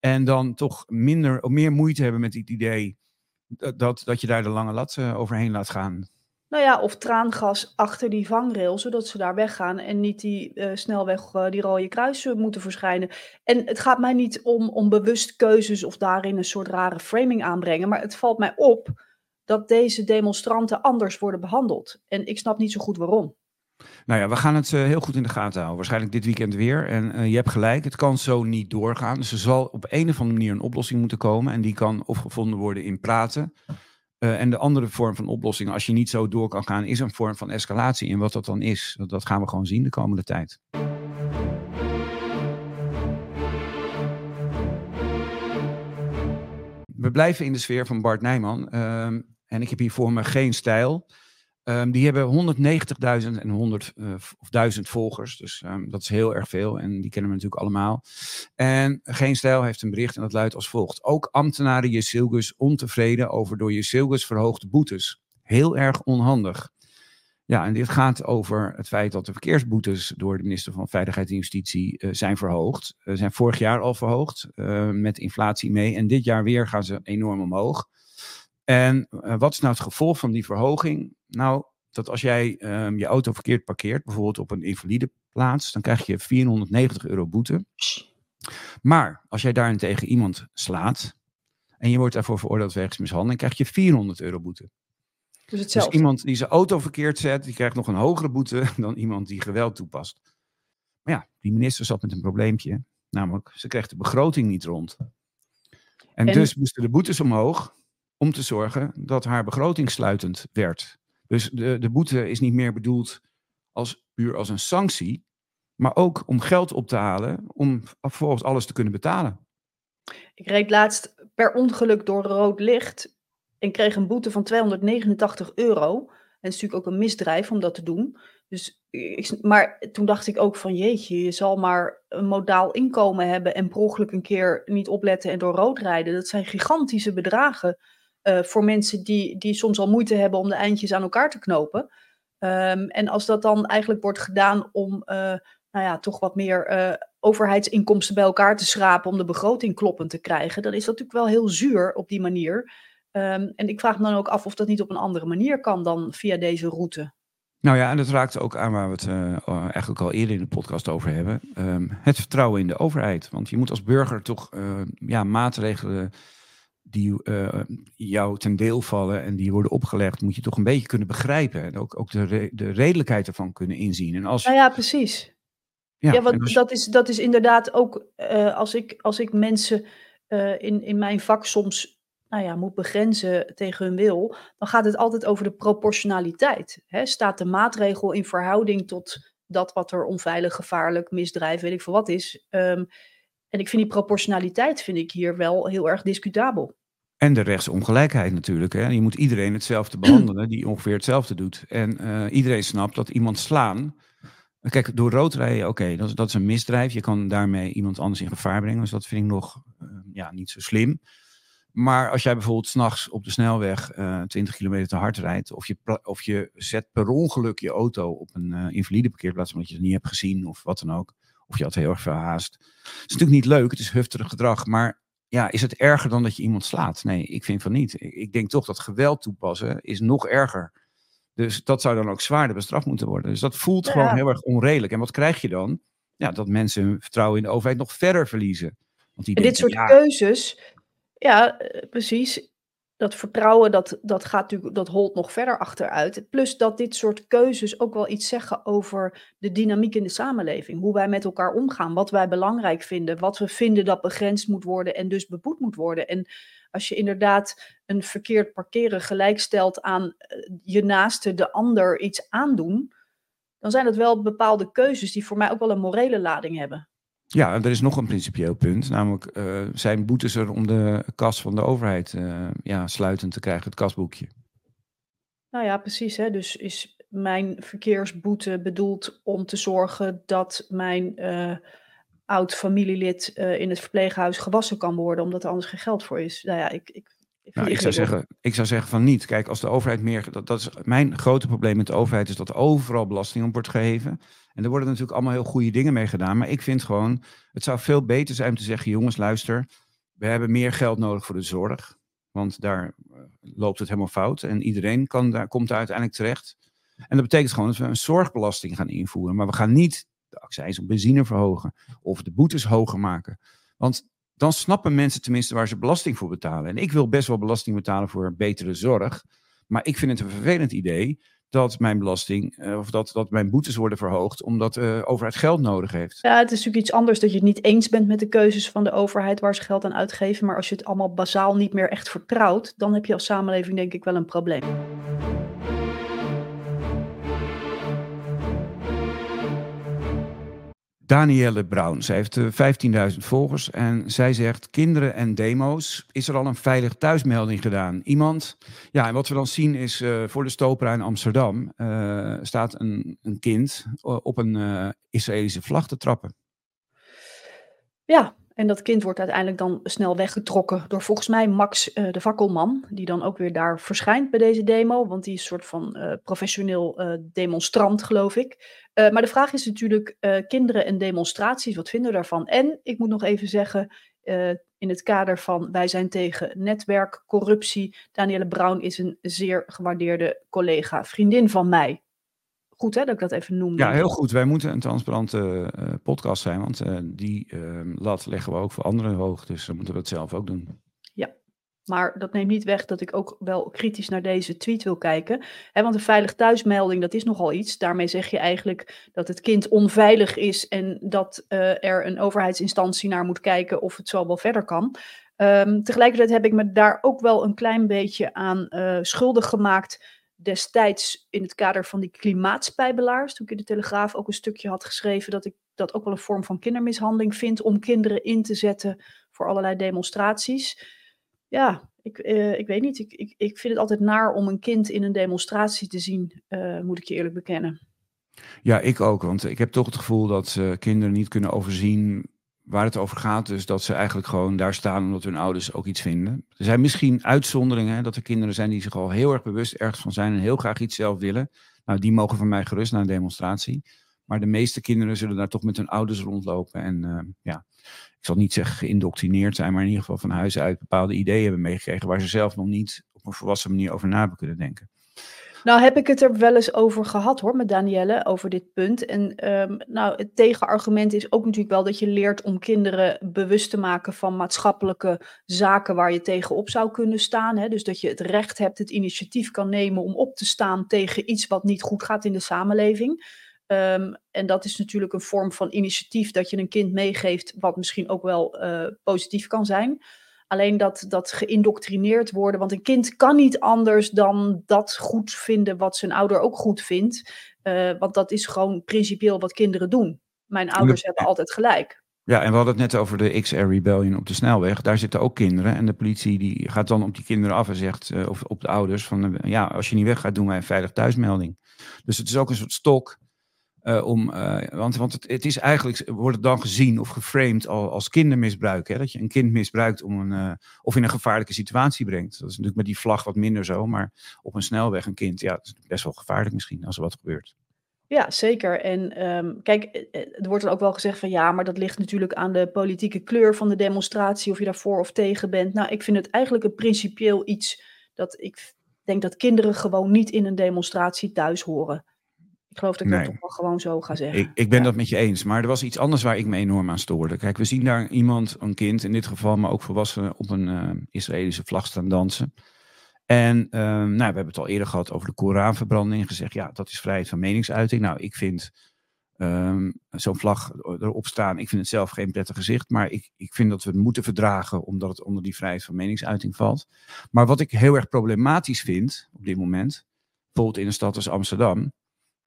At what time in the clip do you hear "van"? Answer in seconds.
35.14-35.26, 37.34-37.50, 47.86-48.00, 70.72-70.88, 80.18-80.30, 124.30-124.42, 130.56-130.74, 227.62-227.72, 271.40-271.54, 288.88-289.04, 328.70-328.84, 365.66-365.96, 375.38-375.70, 381.48-381.68, 411.84-412.00, 416.44-416.58, 440.00-440.12, 442.36-442.48, 450.18-450.30, 464.12-464.36, 475.52-475.72, 499.06-499.24, 521.18-521.30, 523.54-523.68, 547.28-547.38, 555.84-555.94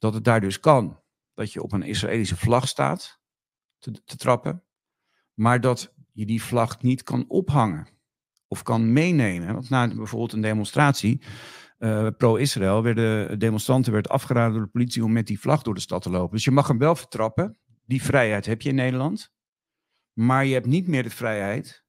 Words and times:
dat 0.03 0.13
het 0.13 0.23
daar 0.23 0.41
dus 0.41 0.59
kan 0.59 0.99
dat 1.33 1.53
je 1.53 1.63
op 1.63 1.71
een 1.71 1.83
Israëlische 1.83 2.37
vlag 2.37 2.67
staat 2.67 3.21
te, 3.77 4.17
trappen, 4.17 4.63
maar 5.33 5.61
dat 5.61 5.93
je 6.11 6.25
die 6.25 6.43
vlag 6.43 6.81
niet 6.81 7.03
kan 7.03 7.25
ophangen 7.27 7.87
of 8.47 8.63
kan 8.63 8.93
meenemen. 8.93 9.53
Want 9.53 9.69
na 9.69 9.87
bijvoorbeeld 9.87 10.33
een 10.33 10.41
demonstratie 10.41 11.21
uh, 11.79 12.07
pro-Israël 12.17 12.83
werden 12.83 13.39
demonstranten 13.39 13.93
werd 13.93 14.09
afgeraden 14.09 14.53
door 14.53 14.63
de 14.63 14.71
politie 14.71 15.03
om 15.03 15.11
met 15.11 15.27
die 15.27 15.39
vlag 15.39 15.61
door 15.61 15.73
de 15.73 15.79
stad 15.79 16.01
te 16.01 16.09
lopen. 16.09 16.35
Dus 16.35 16.43
je 16.45 16.51
mag 16.51 16.67
hem 16.67 16.77
wel 16.77 16.95
vertrappen. 16.95 17.57
Die 17.85 18.03
vrijheid 18.03 18.45
heb 18.45 18.61
je 18.61 18.69
in 18.69 18.75
Nederland. 18.75 19.31
Maar 20.13 20.45
je 20.45 20.53
hebt 20.53 20.65
niet 20.65 20.87
meer 20.87 21.03
de 21.03 21.09
vrijheid 21.09 21.82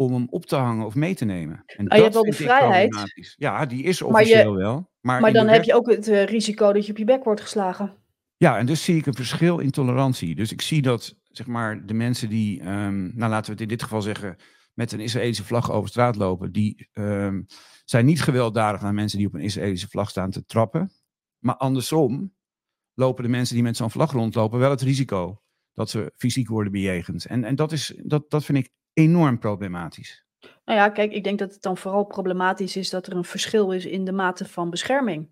om 0.00 0.12
hem 0.12 0.26
op 0.30 0.46
te 0.46 0.56
hangen 0.56 0.86
of 0.86 0.94
mee 0.94 1.14
te 1.14 1.24
nemen. 1.24 1.62
En 1.66 1.90
oh, 1.90 1.96
je 1.96 2.02
hebt 2.02 2.14
wel 2.14 2.22
de 2.22 2.32
vrijheid. 2.32 3.12
Ja, 3.36 3.66
die 3.66 3.82
is 3.82 4.02
officieel 4.02 4.54
wel. 4.54 4.90
Maar, 5.00 5.20
maar 5.20 5.32
dan 5.32 5.48
heb 5.48 5.62
je 5.62 5.74
ook 5.74 5.90
het 5.90 6.08
uh, 6.08 6.24
risico 6.24 6.72
dat 6.72 6.86
je 6.86 6.92
op 6.92 6.98
je 6.98 7.04
bek 7.04 7.24
wordt 7.24 7.40
geslagen. 7.40 7.96
Ja, 8.36 8.58
en 8.58 8.66
dus 8.66 8.84
zie 8.84 8.96
ik 8.96 9.06
een 9.06 9.14
verschil 9.14 9.58
in 9.58 9.70
tolerantie. 9.70 10.34
Dus 10.34 10.52
ik 10.52 10.60
zie 10.60 10.82
dat, 10.82 11.16
zeg 11.22 11.46
maar, 11.46 11.86
de 11.86 11.94
mensen 11.94 12.28
die, 12.28 12.60
um, 12.60 13.12
nou 13.14 13.30
laten 13.30 13.46
we 13.46 13.52
het 13.52 13.60
in 13.60 13.68
dit 13.68 13.82
geval 13.82 14.02
zeggen, 14.02 14.36
met 14.74 14.92
een 14.92 15.00
Israëlische 15.00 15.44
vlag 15.44 15.70
over 15.70 15.88
straat 15.88 16.16
lopen, 16.16 16.52
die 16.52 16.88
um, 16.92 17.46
zijn 17.84 18.04
niet 18.04 18.22
gewelddadig 18.22 18.80
naar 18.80 18.94
mensen 18.94 19.18
die 19.18 19.26
op 19.26 19.34
een 19.34 19.40
Israëlische 19.40 19.88
vlag 19.88 20.10
staan 20.10 20.30
te 20.30 20.44
trappen. 20.44 20.90
Maar 21.38 21.56
andersom 21.56 22.34
lopen 22.94 23.24
de 23.24 23.30
mensen 23.30 23.54
die 23.54 23.64
met 23.64 23.76
zo'n 23.76 23.90
vlag 23.90 24.12
rondlopen 24.12 24.58
wel 24.58 24.70
het 24.70 24.82
risico 24.82 25.42
dat 25.72 25.90
ze 25.90 26.12
fysiek 26.16 26.48
worden 26.48 26.72
bejegend. 26.72 27.24
En, 27.24 27.44
en 27.44 27.54
dat, 27.54 27.72
is, 27.72 27.94
dat, 28.04 28.30
dat 28.30 28.44
vind 28.44 28.58
ik 28.58 28.70
enorm 28.92 29.38
problematisch. 29.38 30.24
Nou 30.64 30.78
ja, 30.78 30.88
kijk, 30.88 31.12
ik 31.12 31.24
denk 31.24 31.38
dat 31.38 31.52
het 31.52 31.62
dan 31.62 31.76
vooral 31.76 32.04
problematisch 32.04 32.76
is 32.76 32.90
dat 32.90 33.06
er 33.06 33.16
een 33.16 33.24
verschil 33.24 33.72
is 33.72 33.86
in 33.86 34.04
de 34.04 34.12
mate 34.12 34.48
van 34.48 34.70
bescherming. 34.70 35.28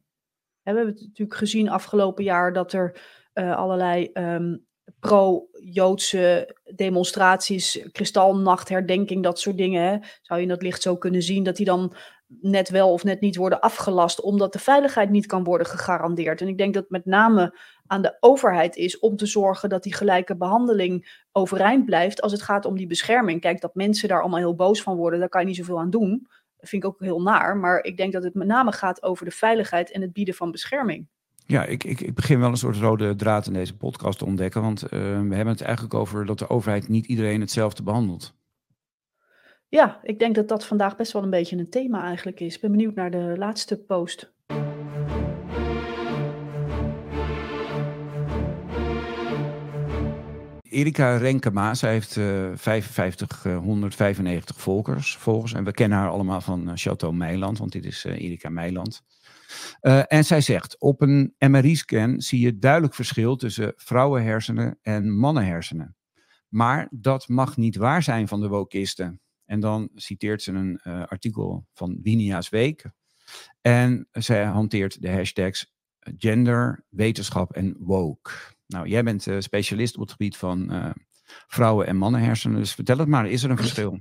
we 0.62 0.75
hebben 0.75 0.87
het 0.87 1.01
natuurlijk 1.03 1.38
gezien 1.38 1.68
afgelopen 1.68 2.25
jaar 2.25 2.53
dat 2.53 2.73
er 2.73 3.01
uh, 3.35 3.57
allerlei 3.57 4.11
um, 4.14 4.66
pro-Joodse 5.01 6.57
demonstraties, 6.75 7.88
kristalnacht, 7.92 8.68
herdenking, 8.68 9.23
dat 9.23 9.40
soort 9.40 9.57
dingen, 9.57 10.03
zou 10.23 10.40
je 10.40 10.47
in 10.47 10.53
dat 10.53 10.62
licht 10.62 10.83
zo 10.83 10.97
kunnen 10.97 11.23
zien, 11.23 11.42
dat 11.42 11.57
die 11.57 11.66
dan 11.66 11.94
net 12.29 12.69
wel 12.69 12.93
of 12.93 13.05
net 13.05 13.21
niet 13.21 13.37
worden 13.37 13.61
afgelast, 13.61 14.21
omdat 14.21 14.53
de 14.53 14.59
veiligheid 14.59 15.11
niet 15.11 15.27
kan 15.27 15.45
worden 15.45 15.67
gegarandeerd. 15.67 16.41
En 16.41 16.49
ik 16.49 16.59
denk 16.59 16.75
dat 16.75 16.91
met 16.91 17.05
name 17.05 17.59
aan 17.87 18.03
de 18.03 18.17
overheid 18.21 18.77
is 18.77 18.99
om 18.99 19.17
te 19.17 19.27
zorgen 19.27 19.69
dat 19.69 19.83
die 19.83 19.95
gelijke 19.95 20.37
behandeling 20.37 21.23
overeind 21.33 21.85
blijft 21.85 22.23
als 22.23 22.33
het 22.33 22.43
gaat 22.43 22.64
om 22.64 22.77
die 22.77 22.87
bescherming. 22.87 23.41
Kijk, 23.41 23.61
dat 23.61 23.75
mensen 23.75 24.09
daar 24.09 24.21
allemaal 24.21 24.38
heel 24.38 24.55
boos 24.55 24.83
van 24.83 24.97
worden, 24.97 25.21
daar 25.21 25.29
kan 25.29 25.41
je 25.41 25.47
niet 25.47 25.57
zoveel 25.57 25.79
aan 25.79 25.91
doen. 25.91 26.27
Dat 26.57 26.69
vind 26.69 26.85
ik 26.85 26.88
ook 26.88 27.01
heel 27.01 27.23
naar. 27.23 27.57
Maar 27.57 27.85
ik 27.85 27.97
denk 27.97 28.12
dat 28.12 28.23
het 28.23 28.35
met 28.35 28.47
name 28.47 28.73
gaat 28.73 29.03
over 29.03 29.25
de 29.25 29.31
veiligheid 29.31 29.91
en 29.91 30.01
het 30.01 30.12
bieden 30.12 30.35
van 30.35 30.51
bescherming. 30.51 31.09
Ja, 31.47 31.64
ik, 31.64 31.85
ik, 31.85 32.01
ik 32.01 32.14
begin 32.14 32.41
wel 32.41 32.51
een 32.51 32.57
soort 32.57 32.77
rode 32.77 33.14
draad 33.14 33.47
in 33.47 33.53
deze 33.53 33.77
podcast 33.77 34.19
te 34.19 34.25
ontdekken. 34.25 34.62
Want 34.62 34.83
uh, 34.83 34.91
we 34.91 35.35
hebben 35.35 35.47
het 35.47 35.61
eigenlijk 35.61 35.95
over 35.95 36.27
dat 36.27 36.38
de 36.38 36.49
overheid 36.49 36.88
niet 36.88 37.07
iedereen 37.07 37.41
hetzelfde 37.41 37.83
behandelt. 37.83 38.35
Ja, 39.71 40.01
ik 40.03 40.19
denk 40.19 40.35
dat 40.35 40.49
dat 40.49 40.67
vandaag 40.67 40.97
best 40.97 41.13
wel 41.13 41.23
een 41.23 41.31
beetje 41.31 41.57
een 41.57 41.71
thema 41.71 42.03
eigenlijk 42.03 42.41
is. 42.41 42.55
Ik 42.55 42.61
ben 42.61 42.71
benieuwd 42.71 42.95
naar 42.95 43.11
de 43.11 43.35
laatste 43.37 43.79
post. 43.79 44.33
Erika 50.63 51.17
Renkema, 51.17 51.75
zij 51.75 51.93
heeft 51.93 52.17
uh, 52.17 52.51
5595 52.55 54.61
volgers, 54.61 55.17
volgers. 55.17 55.53
En 55.53 55.65
we 55.65 55.73
kennen 55.73 55.99
haar 55.99 56.11
allemaal 56.11 56.41
van 56.41 56.69
uh, 56.69 56.73
Chateau 56.75 57.15
Meiland, 57.15 57.59
want 57.59 57.73
dit 57.73 57.85
is 57.85 58.05
uh, 58.05 58.21
Erika 58.21 58.49
Meiland. 58.49 59.03
Uh, 59.83 60.03
en 60.07 60.25
zij 60.25 60.41
zegt, 60.41 60.81
op 60.81 61.01
een 61.01 61.35
MRI-scan 61.39 62.21
zie 62.21 62.41
je 62.41 62.59
duidelijk 62.59 62.95
verschil 62.95 63.37
tussen 63.37 63.73
vrouwenhersenen 63.77 64.79
en 64.83 65.19
mannenhersenen. 65.19 65.97
Maar 66.49 66.89
dat 66.91 67.29
mag 67.29 67.57
niet 67.57 67.77
waar 67.77 68.03
zijn 68.03 68.29
van 68.29 68.41
de 68.41 68.49
wokisten. 68.49 69.21
En 69.49 69.61
dan 69.61 69.91
citeert 69.95 70.43
ze 70.43 70.53
een 70.53 70.81
uh, 70.85 71.03
artikel 71.07 71.67
van 71.73 71.99
Winia's 72.03 72.49
Week. 72.49 72.85
En 73.61 74.09
zij 74.13 74.45
hanteert 74.45 75.03
de 75.03 75.11
hashtags 75.11 75.73
gender, 76.01 76.85
wetenschap 76.89 77.53
en 77.53 77.77
woke. 77.79 78.31
Nou, 78.67 78.89
jij 78.89 79.03
bent 79.03 79.27
uh, 79.27 79.41
specialist 79.41 79.95
op 79.95 80.01
het 80.01 80.11
gebied 80.11 80.37
van 80.37 80.93
vrouwen- 81.47 81.87
en 81.87 81.97
mannenhersenen. 81.97 82.59
Dus 82.59 82.75
vertel 82.75 82.99
het 82.99 83.09
maar, 83.09 83.29
is 83.29 83.43
er 83.43 83.51
een 83.51 83.57
verschil? 83.57 84.01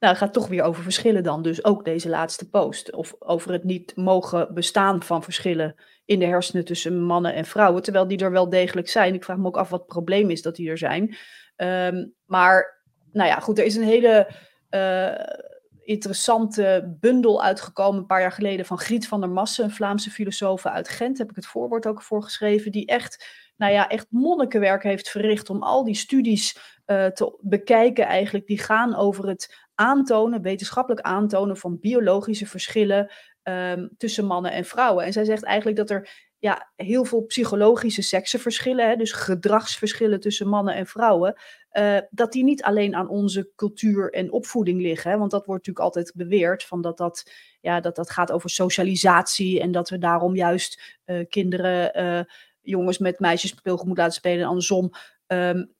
Nou, 0.00 0.12
het 0.12 0.22
gaat 0.22 0.32
toch 0.32 0.48
weer 0.48 0.62
over 0.62 0.82
verschillen 0.82 1.22
dan. 1.22 1.42
Dus 1.42 1.64
ook 1.64 1.84
deze 1.84 2.08
laatste 2.08 2.48
post. 2.48 2.92
Of 2.92 3.14
over 3.18 3.52
het 3.52 3.64
niet 3.64 3.96
mogen 3.96 4.54
bestaan 4.54 5.02
van 5.02 5.22
verschillen 5.22 5.74
in 6.04 6.18
de 6.18 6.24
hersenen 6.24 6.64
tussen 6.64 7.02
mannen 7.02 7.34
en 7.34 7.44
vrouwen. 7.44 7.82
Terwijl 7.82 8.08
die 8.08 8.18
er 8.18 8.30
wel 8.30 8.48
degelijk 8.48 8.88
zijn. 8.88 9.14
Ik 9.14 9.24
vraag 9.24 9.36
me 9.36 9.46
ook 9.46 9.56
af 9.56 9.68
wat 9.68 9.80
het 9.80 9.88
probleem 9.88 10.30
is 10.30 10.42
dat 10.42 10.56
die 10.56 10.70
er 10.70 10.78
zijn. 10.78 11.16
Um, 11.56 12.14
maar, 12.24 12.82
nou 13.12 13.28
ja, 13.28 13.40
goed, 13.40 13.58
er 13.58 13.64
is 13.64 13.76
een 13.76 13.82
hele 13.82 14.34
uh, 14.70 15.14
interessante 15.82 16.96
bundel 17.00 17.42
uitgekomen 17.42 18.00
een 18.00 18.06
paar 18.06 18.20
jaar 18.20 18.32
geleden 18.32 18.66
van 18.66 18.78
Griet 18.78 19.08
van 19.08 19.20
der 19.20 19.30
Massen, 19.30 19.64
een 19.64 19.70
Vlaamse 19.70 20.10
filosoof 20.10 20.66
uit 20.66 20.88
Gent, 20.88 21.18
heb 21.18 21.30
ik 21.30 21.36
het 21.36 21.46
voorwoord 21.46 21.86
ook 21.86 22.02
voor 22.02 22.22
geschreven, 22.22 22.72
die 22.72 22.86
echt, 22.86 23.26
nou 23.56 23.72
ja, 23.72 23.88
echt 23.88 24.06
monnikenwerk 24.10 24.82
heeft 24.82 25.08
verricht 25.08 25.50
om 25.50 25.62
al 25.62 25.84
die 25.84 25.94
studies 25.94 26.58
uh, 26.86 27.06
te 27.06 27.38
bekijken 27.40 28.06
eigenlijk, 28.06 28.46
die 28.46 28.58
gaan 28.58 28.96
over 28.96 29.28
het 29.28 29.68
aantonen, 29.74 30.42
wetenschappelijk 30.42 31.06
aantonen 31.06 31.56
van 31.56 31.80
biologische 31.80 32.46
verschillen 32.46 33.12
um, 33.42 33.90
tussen 33.96 34.24
mannen 34.24 34.52
en 34.52 34.64
vrouwen. 34.64 35.04
En 35.04 35.12
zij 35.12 35.24
zegt 35.24 35.42
eigenlijk 35.42 35.76
dat 35.76 35.90
er 35.90 36.29
ja, 36.40 36.70
heel 36.76 37.04
veel 37.04 37.22
psychologische 37.22 38.02
seksenverschillen, 38.02 38.88
hè, 38.88 38.96
dus 38.96 39.12
gedragsverschillen 39.12 40.20
tussen 40.20 40.48
mannen 40.48 40.74
en 40.74 40.86
vrouwen, 40.86 41.40
uh, 41.72 41.98
dat 42.10 42.32
die 42.32 42.44
niet 42.44 42.62
alleen 42.62 42.94
aan 42.94 43.08
onze 43.08 43.50
cultuur 43.56 44.12
en 44.12 44.32
opvoeding 44.32 44.80
liggen. 44.80 45.10
Hè, 45.10 45.18
want 45.18 45.30
dat 45.30 45.46
wordt 45.46 45.66
natuurlijk 45.66 45.94
altijd 45.94 46.12
beweerd, 46.16 46.64
van 46.64 46.80
dat, 46.82 46.96
dat, 46.96 47.32
ja, 47.60 47.80
dat 47.80 47.96
dat 47.96 48.10
gaat 48.10 48.32
over 48.32 48.50
socialisatie 48.50 49.60
en 49.60 49.72
dat 49.72 49.88
we 49.88 49.98
daarom 49.98 50.36
juist 50.36 50.98
uh, 51.06 51.24
kinderen, 51.28 52.02
uh, 52.02 52.24
jongens 52.60 52.98
met 52.98 53.20
meisjes 53.20 53.50
speelgoed 53.50 53.86
moeten 53.86 54.04
laten 54.04 54.18
spelen 54.18 54.40
en 54.40 54.48
andersom. 54.48 54.90
Um, 55.26 55.72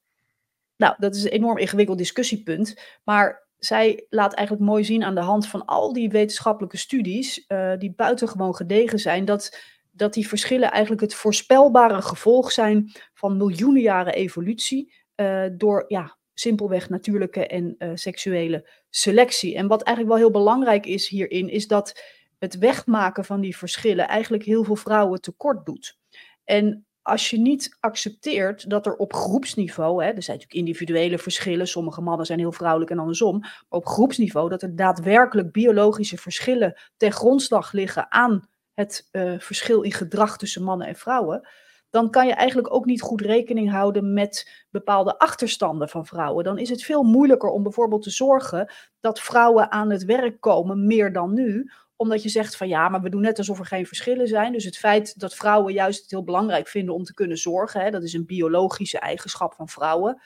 nou, 0.77 0.95
dat 0.99 1.15
is 1.15 1.25
een 1.25 1.31
enorm 1.31 1.59
ingewikkeld 1.59 1.99
discussiepunt. 1.99 2.81
Maar 3.05 3.49
zij 3.59 4.07
laat 4.09 4.35
eigenlijk 4.35 4.69
mooi 4.69 4.85
zien 4.85 5.05
aan 5.05 5.15
de 5.15 5.21
hand 5.21 5.47
van 5.47 5.65
al 5.65 5.93
die 5.93 6.11
wetenschappelijke 6.11 6.77
studies, 6.77 7.47
die 7.79 7.93
buitengewoon 7.97 8.55
gedegen 8.55 8.99
zijn, 8.99 9.25
dat 9.25 9.59
dat 10.01 10.15
die 10.15 10.29
verschillen 10.29 10.71
eigenlijk 10.71 11.03
het 11.03 11.15
voorspelbare 11.15 12.03
gevolg 12.03 12.53
zijn 12.53 12.93
van 13.15 13.37
miljoenen 13.37 13.83
jaren 13.83 14.15
evolutie 14.15 14.95
uh, 15.17 15.45
door 15.53 15.85
ja, 15.89 16.17
simpelweg 16.35 16.89
natuurlijke 16.89 17.47
en 17.47 17.75
uh, 17.79 17.91
seksuele 17.95 18.69
selectie. 18.91 19.57
En 19.57 19.67
wat 19.67 19.83
eigenlijk 19.83 20.17
wel 20.17 20.27
heel 20.27 20.41
belangrijk 20.43 20.87
is 20.87 21.09
hierin, 21.09 21.49
is 21.49 21.67
dat 21.67 22.03
het 22.39 22.59
wegmaken 22.59 23.25
van 23.25 23.41
die 23.41 23.57
verschillen 23.57 24.09
eigenlijk 24.09 24.45
heel 24.45 24.65
veel 24.65 24.77
vrouwen 24.77 25.21
tekort 25.21 25.67
doet. 25.67 25.99
En 26.45 26.87
als 27.03 27.31
je 27.31 27.39
niet 27.39 27.77
accepteert 27.81 28.71
dat 28.71 28.87
er 28.87 28.97
op 28.97 29.13
groepsniveau, 29.13 30.05
hè, 30.05 30.11
er 30.11 30.23
zijn 30.23 30.39
natuurlijk 30.39 30.69
individuele 30.69 31.19
verschillen, 31.19 31.69
sommige 31.69 32.01
mannen 32.01 32.27
zijn 32.27 32.39
heel 32.39 32.53
vrouwelijk 32.53 32.91
en 32.91 32.99
andersom, 32.99 33.45
op 33.69 33.87
groepsniveau 33.87 34.49
dat 34.49 34.63
er 34.63 34.77
daadwerkelijk 34.77 35.53
biologische 35.53 36.17
verschillen 36.17 36.81
ten 36.97 37.13
grondslag 37.13 37.73
liggen 37.73 38.13
aan 38.13 38.49
het 38.81 39.09
uh, 39.13 39.39
verschil 39.39 39.83
in 39.83 39.93
gedrag 39.93 40.39
tussen 40.39 40.63
mannen 40.63 40.87
en 40.87 40.97
vrouwen, 40.97 41.49
dan 41.91 42.11
kan 42.11 42.27
je 42.27 42.33
eigenlijk 42.33 42.75
ook 42.75 42.85
niet 42.85 43.01
goed 43.01 43.21
rekening 43.21 43.71
houden 43.71 44.13
met 44.13 44.67
bepaalde 44.71 45.19
achterstanden 45.19 45.89
van 45.89 46.07
vrouwen. 46.07 46.45
Dan 46.45 46.59
is 46.59 46.69
het 46.69 46.83
veel 46.83 47.03
moeilijker 47.03 47.49
om 47.49 47.63
bijvoorbeeld 47.63 48.03
te 48.03 48.11
zorgen 48.11 48.73
dat 49.01 49.21
vrouwen 49.21 49.71
aan 49.71 49.91
het 49.91 50.05
werk 50.05 50.41
komen 50.41 50.87
meer 50.87 51.13
dan 51.13 51.35
nu, 51.35 51.71
omdat 51.97 52.23
je 52.23 52.29
zegt 52.29 52.57
van 52.57 52.69
ja, 52.69 52.89
maar 52.89 53.03
we 53.03 53.11
doen 53.11 53.21
net 53.21 53.39
alsof 53.39 53.59
er 53.59 53.67
geen 53.67 53.87
verschillen 53.87 54.29
zijn. 54.29 54.53
Dus 54.53 54.65
het 54.65 54.77
feit 54.79 55.21
dat 55.21 55.35
vrouwen 55.35 55.73
juist 55.73 56.03
het 56.03 56.11
heel 56.11 56.25
belangrijk 56.25 56.69
vinden 56.69 56.95
om 56.95 57.05
te 57.05 57.15
kunnen 57.15 57.37
zorgen, 57.37 57.81
hè, 57.81 57.91
dat 57.91 58.03
is 58.03 58.13
een 58.13 58.27
biologische 58.27 58.99
eigenschap 58.99 59.55
van 59.55 59.69
vrouwen, 59.69 60.23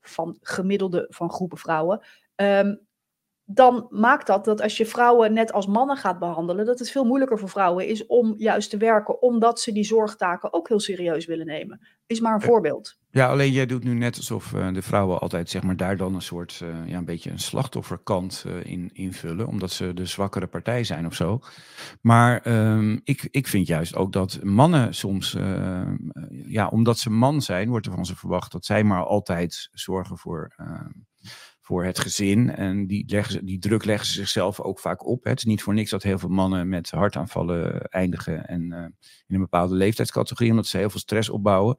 van 0.00 0.36
gemiddelde 0.40 1.06
van 1.08 1.32
groepen 1.32 1.58
vrouwen. 1.58 2.06
Um, 2.36 2.86
dan 3.54 3.86
maakt 3.90 4.26
dat 4.26 4.44
dat 4.44 4.60
als 4.62 4.76
je 4.76 4.86
vrouwen 4.86 5.32
net 5.32 5.52
als 5.52 5.66
mannen 5.66 5.96
gaat 5.96 6.18
behandelen, 6.18 6.66
dat 6.66 6.78
het 6.78 6.90
veel 6.90 7.04
moeilijker 7.04 7.38
voor 7.38 7.48
vrouwen 7.48 7.86
is 7.86 8.06
om 8.06 8.34
juist 8.36 8.70
te 8.70 8.76
werken, 8.76 9.22
omdat 9.22 9.60
ze 9.60 9.72
die 9.72 9.84
zorgtaken 9.84 10.52
ook 10.52 10.68
heel 10.68 10.80
serieus 10.80 11.26
willen 11.26 11.46
nemen. 11.46 11.80
Is 12.06 12.20
maar 12.20 12.34
een 12.34 12.40
voorbeeld. 12.40 13.00
Ja, 13.10 13.28
alleen 13.28 13.52
jij 13.52 13.66
doet 13.66 13.84
nu 13.84 13.94
net 13.94 14.16
alsof 14.16 14.52
uh, 14.52 14.72
de 14.72 14.82
vrouwen 14.82 15.20
altijd 15.20 15.50
zeg 15.50 15.62
maar 15.62 15.76
daar 15.76 15.96
dan 15.96 16.14
een 16.14 16.22
soort, 16.22 16.60
uh, 16.62 16.86
ja, 16.86 16.98
een 16.98 17.04
beetje 17.04 17.30
een 17.30 17.38
slachtofferkant 17.38 18.44
uh, 18.46 18.64
in 18.64 18.90
invullen, 18.92 19.46
omdat 19.46 19.70
ze 19.70 19.94
de 19.94 20.06
zwakkere 20.06 20.46
partij 20.46 20.84
zijn 20.84 21.06
of 21.06 21.14
zo. 21.14 21.40
Maar 22.00 22.46
um, 22.46 23.00
ik, 23.04 23.28
ik 23.30 23.46
vind 23.46 23.66
juist 23.66 23.96
ook 23.96 24.12
dat 24.12 24.38
mannen 24.42 24.94
soms, 24.94 25.36
ja, 26.30 26.68
omdat 26.68 26.98
ze 26.98 27.10
man 27.10 27.42
zijn, 27.42 27.68
wordt 27.68 27.86
er 27.86 27.92
van 27.92 28.06
ze 28.06 28.16
verwacht 28.16 28.52
dat 28.52 28.64
zij 28.64 28.84
maar 28.84 29.04
altijd 29.04 29.68
zorgen 29.72 30.18
voor 30.18 30.52
ehm, 30.56 30.90
voor 31.62 31.84
het 31.84 31.98
gezin. 31.98 32.54
En 32.54 32.86
die, 32.86 33.04
leggen, 33.06 33.44
die 33.44 33.58
druk 33.58 33.84
leggen 33.84 34.06
ze 34.06 34.12
zichzelf 34.12 34.60
ook 34.60 34.78
vaak 34.78 35.06
op. 35.06 35.24
Het 35.24 35.38
is 35.38 35.44
niet 35.44 35.62
voor 35.62 35.74
niks 35.74 35.90
dat 35.90 36.02
heel 36.02 36.18
veel 36.18 36.28
mannen 36.28 36.68
met 36.68 36.90
hartaanvallen 36.90 37.82
eindigen. 37.82 38.46
En 38.46 38.62
uh, 38.72 38.78
in 39.26 39.34
een 39.34 39.40
bepaalde 39.40 39.74
leeftijdscategorie, 39.74 40.50
omdat 40.50 40.66
ze 40.66 40.78
heel 40.78 40.90
veel 40.90 41.00
stress 41.00 41.28
opbouwen. 41.28 41.76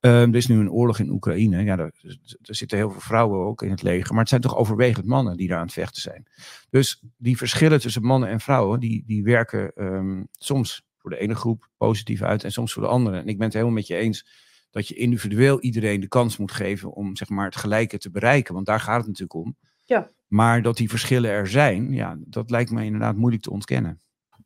Uh, 0.00 0.22
er 0.22 0.34
is 0.34 0.46
nu 0.46 0.58
een 0.58 0.70
oorlog 0.70 0.98
in 0.98 1.10
Oekraïne. 1.10 1.64
Ja, 1.64 1.78
er, 1.78 1.92
zitten 2.40 2.78
heel 2.78 2.90
veel 2.90 3.00
vrouwen 3.00 3.46
ook 3.46 3.62
in 3.62 3.70
het 3.70 3.82
leger. 3.82 4.10
Maar 4.10 4.20
het 4.20 4.28
zijn 4.28 4.40
toch 4.40 4.56
overwegend 4.56 5.06
mannen 5.06 5.36
die 5.36 5.48
daar 5.48 5.58
aan 5.58 5.64
het 5.64 5.72
vechten 5.72 6.02
zijn. 6.02 6.26
Dus 6.70 7.02
die 7.16 7.36
verschillen 7.36 7.80
tussen 7.80 8.02
mannen 8.02 8.28
en 8.28 8.40
vrouwen, 8.40 8.80
die, 8.80 9.02
die 9.06 9.22
werken 9.22 9.72
um, 9.76 10.28
soms 10.32 10.82
voor 10.98 11.10
de 11.10 11.18
ene 11.18 11.34
groep 11.34 11.68
positief 11.76 12.22
uit 12.22 12.44
en 12.44 12.52
soms 12.52 12.72
voor 12.72 12.82
de 12.82 12.88
andere. 12.88 13.16
En 13.16 13.28
ik 13.28 13.36
ben 13.36 13.44
het 13.44 13.54
helemaal 13.54 13.74
met 13.74 13.86
je 13.86 13.96
eens 13.96 14.26
dat 14.74 14.88
je 14.88 14.94
individueel 14.94 15.60
iedereen 15.60 16.00
de 16.00 16.08
kans 16.08 16.36
moet 16.36 16.52
geven 16.52 16.92
om 16.92 17.16
zeg 17.16 17.28
maar, 17.28 17.44
het 17.44 17.56
gelijke 17.56 17.98
te 17.98 18.10
bereiken. 18.10 18.54
Want 18.54 18.66
daar 18.66 18.80
gaat 18.80 18.96
het 18.96 19.06
natuurlijk 19.06 19.34
om. 19.34 19.56
Ja. 19.82 20.10
Maar 20.26 20.62
dat 20.62 20.76
die 20.76 20.88
verschillen 20.88 21.30
er 21.30 21.48
zijn, 21.48 21.92
ja, 21.92 22.16
dat 22.18 22.50
lijkt 22.50 22.70
me 22.70 22.84
inderdaad 22.84 23.16
moeilijk 23.16 23.42
te 23.42 23.50
ontkennen. 23.50 24.00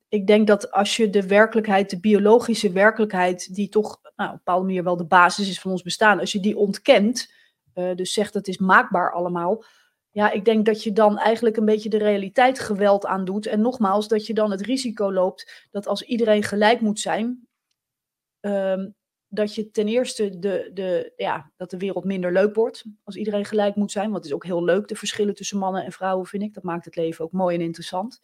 Ik 0.08 0.26
denk 0.26 0.46
dat 0.46 0.70
als 0.70 0.96
je 0.96 1.10
de 1.10 1.26
werkelijkheid, 1.26 1.90
de 1.90 2.00
biologische 2.00 2.72
werkelijkheid, 2.72 3.54
die 3.54 3.68
toch 3.68 4.00
nou, 4.16 4.28
op 4.28 4.34
een 4.34 4.42
bepaalde 4.44 4.66
manier 4.66 4.84
wel 4.84 4.96
de 4.96 5.06
basis 5.06 5.48
is 5.48 5.60
van 5.60 5.70
ons 5.70 5.82
bestaan, 5.82 6.20
als 6.20 6.32
je 6.32 6.40
die 6.40 6.56
ontkent, 6.56 7.32
uh, 7.74 7.94
dus 7.94 8.12
zegt 8.12 8.34
het 8.34 8.48
is 8.48 8.58
maakbaar 8.58 9.12
allemaal, 9.12 9.64
ja, 10.10 10.30
ik 10.30 10.44
denk 10.44 10.66
dat 10.66 10.82
je 10.82 10.92
dan 10.92 11.18
eigenlijk 11.18 11.56
een 11.56 11.64
beetje 11.64 11.88
de 11.88 11.98
realiteit 11.98 12.58
geweld 12.58 13.06
aandoet. 13.06 13.46
En 13.46 13.60
nogmaals, 13.60 14.08
dat 14.08 14.26
je 14.26 14.34
dan 14.34 14.50
het 14.50 14.60
risico 14.60 15.12
loopt 15.12 15.66
dat 15.70 15.86
als 15.86 16.02
iedereen 16.02 16.42
gelijk 16.42 16.80
moet 16.80 17.00
zijn, 17.00 17.48
um, 18.40 18.96
dat 19.28 19.54
je 19.54 19.70
ten 19.70 19.88
eerste 19.88 20.38
de, 20.38 20.70
de, 20.74 21.12
ja, 21.16 21.50
dat 21.56 21.70
de 21.70 21.76
wereld 21.76 22.04
minder 22.04 22.32
leuk 22.32 22.54
wordt 22.54 22.84
als 23.04 23.16
iedereen 23.16 23.44
gelijk 23.44 23.74
moet 23.74 23.92
zijn. 23.92 24.10
Want 24.10 24.16
het 24.16 24.26
is 24.26 24.32
ook 24.32 24.44
heel 24.44 24.64
leuk, 24.64 24.88
de 24.88 24.96
verschillen 24.96 25.34
tussen 25.34 25.58
mannen 25.58 25.84
en 25.84 25.92
vrouwen, 25.92 26.26
vind 26.26 26.42
ik. 26.42 26.54
Dat 26.54 26.62
maakt 26.62 26.84
het 26.84 26.96
leven 26.96 27.24
ook 27.24 27.32
mooi 27.32 27.56
en 27.56 27.62
interessant. 27.62 28.20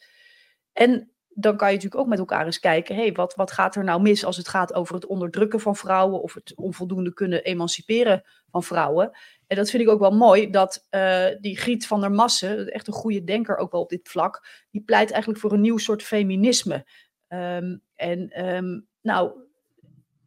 En 0.73 1.11
dan 1.29 1.57
kan 1.57 1.69
je 1.69 1.75
natuurlijk 1.75 2.03
ook 2.03 2.09
met 2.09 2.19
elkaar 2.19 2.47
eens 2.47 2.59
kijken, 2.59 2.95
hey, 2.95 3.13
wat, 3.13 3.35
wat 3.35 3.53
gaat 3.53 3.77
er 3.77 3.85
nou 3.85 4.03
mis 4.03 4.25
als 4.25 4.37
het 4.37 4.49
gaat 4.49 4.75
over 4.75 4.95
het 4.95 5.07
onderdrukken 5.07 5.61
van 5.61 5.77
vrouwen 5.77 6.23
of 6.23 6.35
het 6.35 6.53
onvoldoende 6.55 7.13
kunnen 7.13 7.45
emanciperen 7.45 8.23
van 8.51 8.63
vrouwen. 8.63 9.11
En 9.47 9.57
dat 9.57 9.71
vind 9.71 9.83
ik 9.83 9.89
ook 9.89 10.01
wel 10.01 10.11
mooi, 10.11 10.51
dat 10.51 10.87
uh, 10.91 11.27
die 11.41 11.57
Griet 11.57 11.87
van 11.87 12.01
der 12.01 12.13
Massen, 12.13 12.69
echt 12.69 12.87
een 12.87 12.93
goede 12.93 13.25
denker 13.25 13.57
ook 13.57 13.73
wel 13.73 13.81
op 13.81 13.89
dit 13.89 14.09
vlak, 14.09 14.47
die 14.71 14.83
pleit 14.83 15.11
eigenlijk 15.11 15.41
voor 15.41 15.53
een 15.53 15.61
nieuw 15.61 15.79
soort 15.79 16.03
feminisme. 16.03 16.87
Um, 17.29 17.83
en 17.95 18.47
um, 18.47 18.87
nou, 19.01 19.33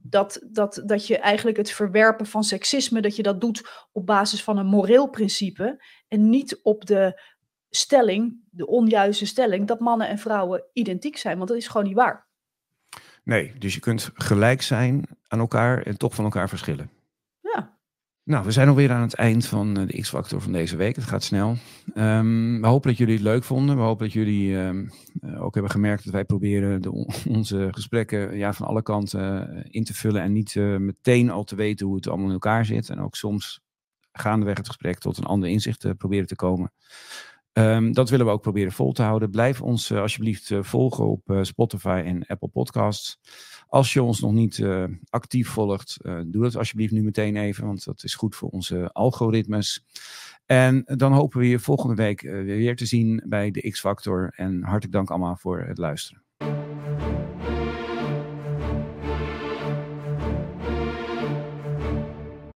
dat, 0.10 0.46
dat, 0.52 0.82
dat 0.86 1.08
je 1.08 1.18
eigenlijk 1.18 1.58
het 1.58 1.72
verwerpen 1.72 2.26
van 2.26 2.44
seksisme, 2.44 3.02
dat 3.02 3.16
je 3.16 3.24
dat 3.24 3.42
doet 3.42 3.88
op 3.92 4.06
basis 4.06 4.44
van 4.44 4.58
een 4.58 4.66
moreel 4.66 5.10
principe 5.10 5.84
en 6.08 6.30
niet 6.30 6.60
op 6.62 6.86
de 6.86 7.22
stelling, 7.70 8.42
de 8.50 8.68
onjuiste 8.68 9.26
stelling, 9.26 9.68
dat 9.68 9.80
mannen 9.80 10.08
en 10.08 10.18
vrouwen 10.18 10.64
identiek 10.74 11.18
zijn, 11.18 11.38
want 11.38 11.50
dat 11.50 11.58
is 11.58 11.68
gewoon 11.68 11.88
niet 11.88 11.96
waar. 11.96 12.28
Nee, 13.24 13.54
dus 13.58 13.74
je 13.74 13.80
kunt 13.80 14.12
gelijk 14.14 14.62
zijn 14.62 15.08
aan 15.28 15.40
elkaar 15.40 15.82
en 15.82 15.98
toch 15.98 16.16
van 16.16 16.24
elkaar 16.24 16.50
verschillen. 16.50 16.97
Nou, 18.28 18.46
we 18.46 18.52
zijn 18.52 18.68
alweer 18.68 18.92
aan 18.92 19.02
het 19.02 19.14
eind 19.14 19.46
van 19.46 19.78
eh, 19.78 19.88
de 19.88 20.02
X-factor 20.02 20.42
van 20.42 20.52
deze 20.52 20.76
week. 20.76 20.96
Het 20.96 21.06
gaat 21.06 21.24
snel. 21.24 21.56
Um, 21.96 22.62
we 22.62 22.68
hopen 22.68 22.90
dat 22.90 22.98
jullie 22.98 23.14
het 23.14 23.24
leuk 23.24 23.44
vonden. 23.44 23.76
We 23.76 23.82
hopen 23.82 24.06
dat 24.06 24.14
jullie 24.14 24.56
um, 24.56 24.92
ook 25.38 25.54
hebben 25.54 25.72
gemerkt 25.72 26.04
dat 26.04 26.14
wij 26.14 26.26
proberen 26.26 26.82
de, 26.82 26.92
onze 27.38 27.68
gesprekken 27.72 28.38
ja, 28.38 28.54
van 28.54 28.68
alle 28.68 28.82
kanten 28.82 29.54
uh, 29.54 29.60
in 29.68 29.84
te 29.84 29.94
vullen. 29.94 30.22
En 30.22 30.32
niet 30.32 30.56
meteen 30.56 31.30
al 31.30 31.44
te 31.44 31.56
weten 31.56 31.86
hoe 31.86 31.96
het 31.96 32.08
allemaal 32.08 32.28
in 32.28 32.34
elkaar 32.34 32.66
zit. 32.66 32.90
En 32.90 33.00
ook 33.00 33.16
soms 33.16 33.62
gaandeweg 34.12 34.58
het 34.58 34.68
gesprek 34.68 35.00
tot 35.00 35.18
een 35.18 35.26
ander 35.26 35.50
inzicht 35.50 35.98
proberen 35.98 36.28
te 36.28 36.36
komen. 36.36 36.72
Um, 37.54 37.94
dat 37.94 38.10
willen 38.10 38.26
we 38.26 38.32
ook 38.32 38.42
proberen 38.42 38.72
vol 38.72 38.92
te 38.92 39.04
houden. 39.04 39.30
Blijf 39.30 39.62
ons 39.62 39.92
alsjeblieft 39.92 40.52
volgen 40.62 41.08
op 41.08 41.40
Spotify 41.42 42.02
en 42.06 42.26
Apple 42.26 42.50
Podcasts. 42.50 43.20
Als 43.68 43.94
je 43.94 44.04
ons 44.04 44.20
nog 44.20 44.32
niet 44.32 44.66
actief 45.10 45.50
volgt, 45.50 45.98
doe 46.26 46.44
dat 46.44 46.56
alsjeblieft 46.56 46.94
nu 46.94 47.04
meteen 47.04 47.36
even, 47.36 47.66
want 47.66 47.84
dat 47.84 48.04
is 48.04 48.16
goed 48.16 48.36
voor 48.36 48.50
onze 48.50 48.90
algoritmes. 48.94 49.86
En 50.46 50.84
dan 50.86 51.14
hopen 51.14 51.40
we 51.40 51.48
je 51.48 51.60
volgende 51.60 51.96
week 51.96 52.22
weer 52.22 52.76
te 52.76 52.86
zien 52.86 53.24
bij 53.26 53.52
de 53.52 53.70
X-Factor. 53.70 54.34
En 54.36 54.64
hartelijk 54.64 54.92
dank 54.92 55.10
allemaal 55.10 55.36
voor 55.36 55.62
het 55.62 55.78
luisteren. 55.78 56.22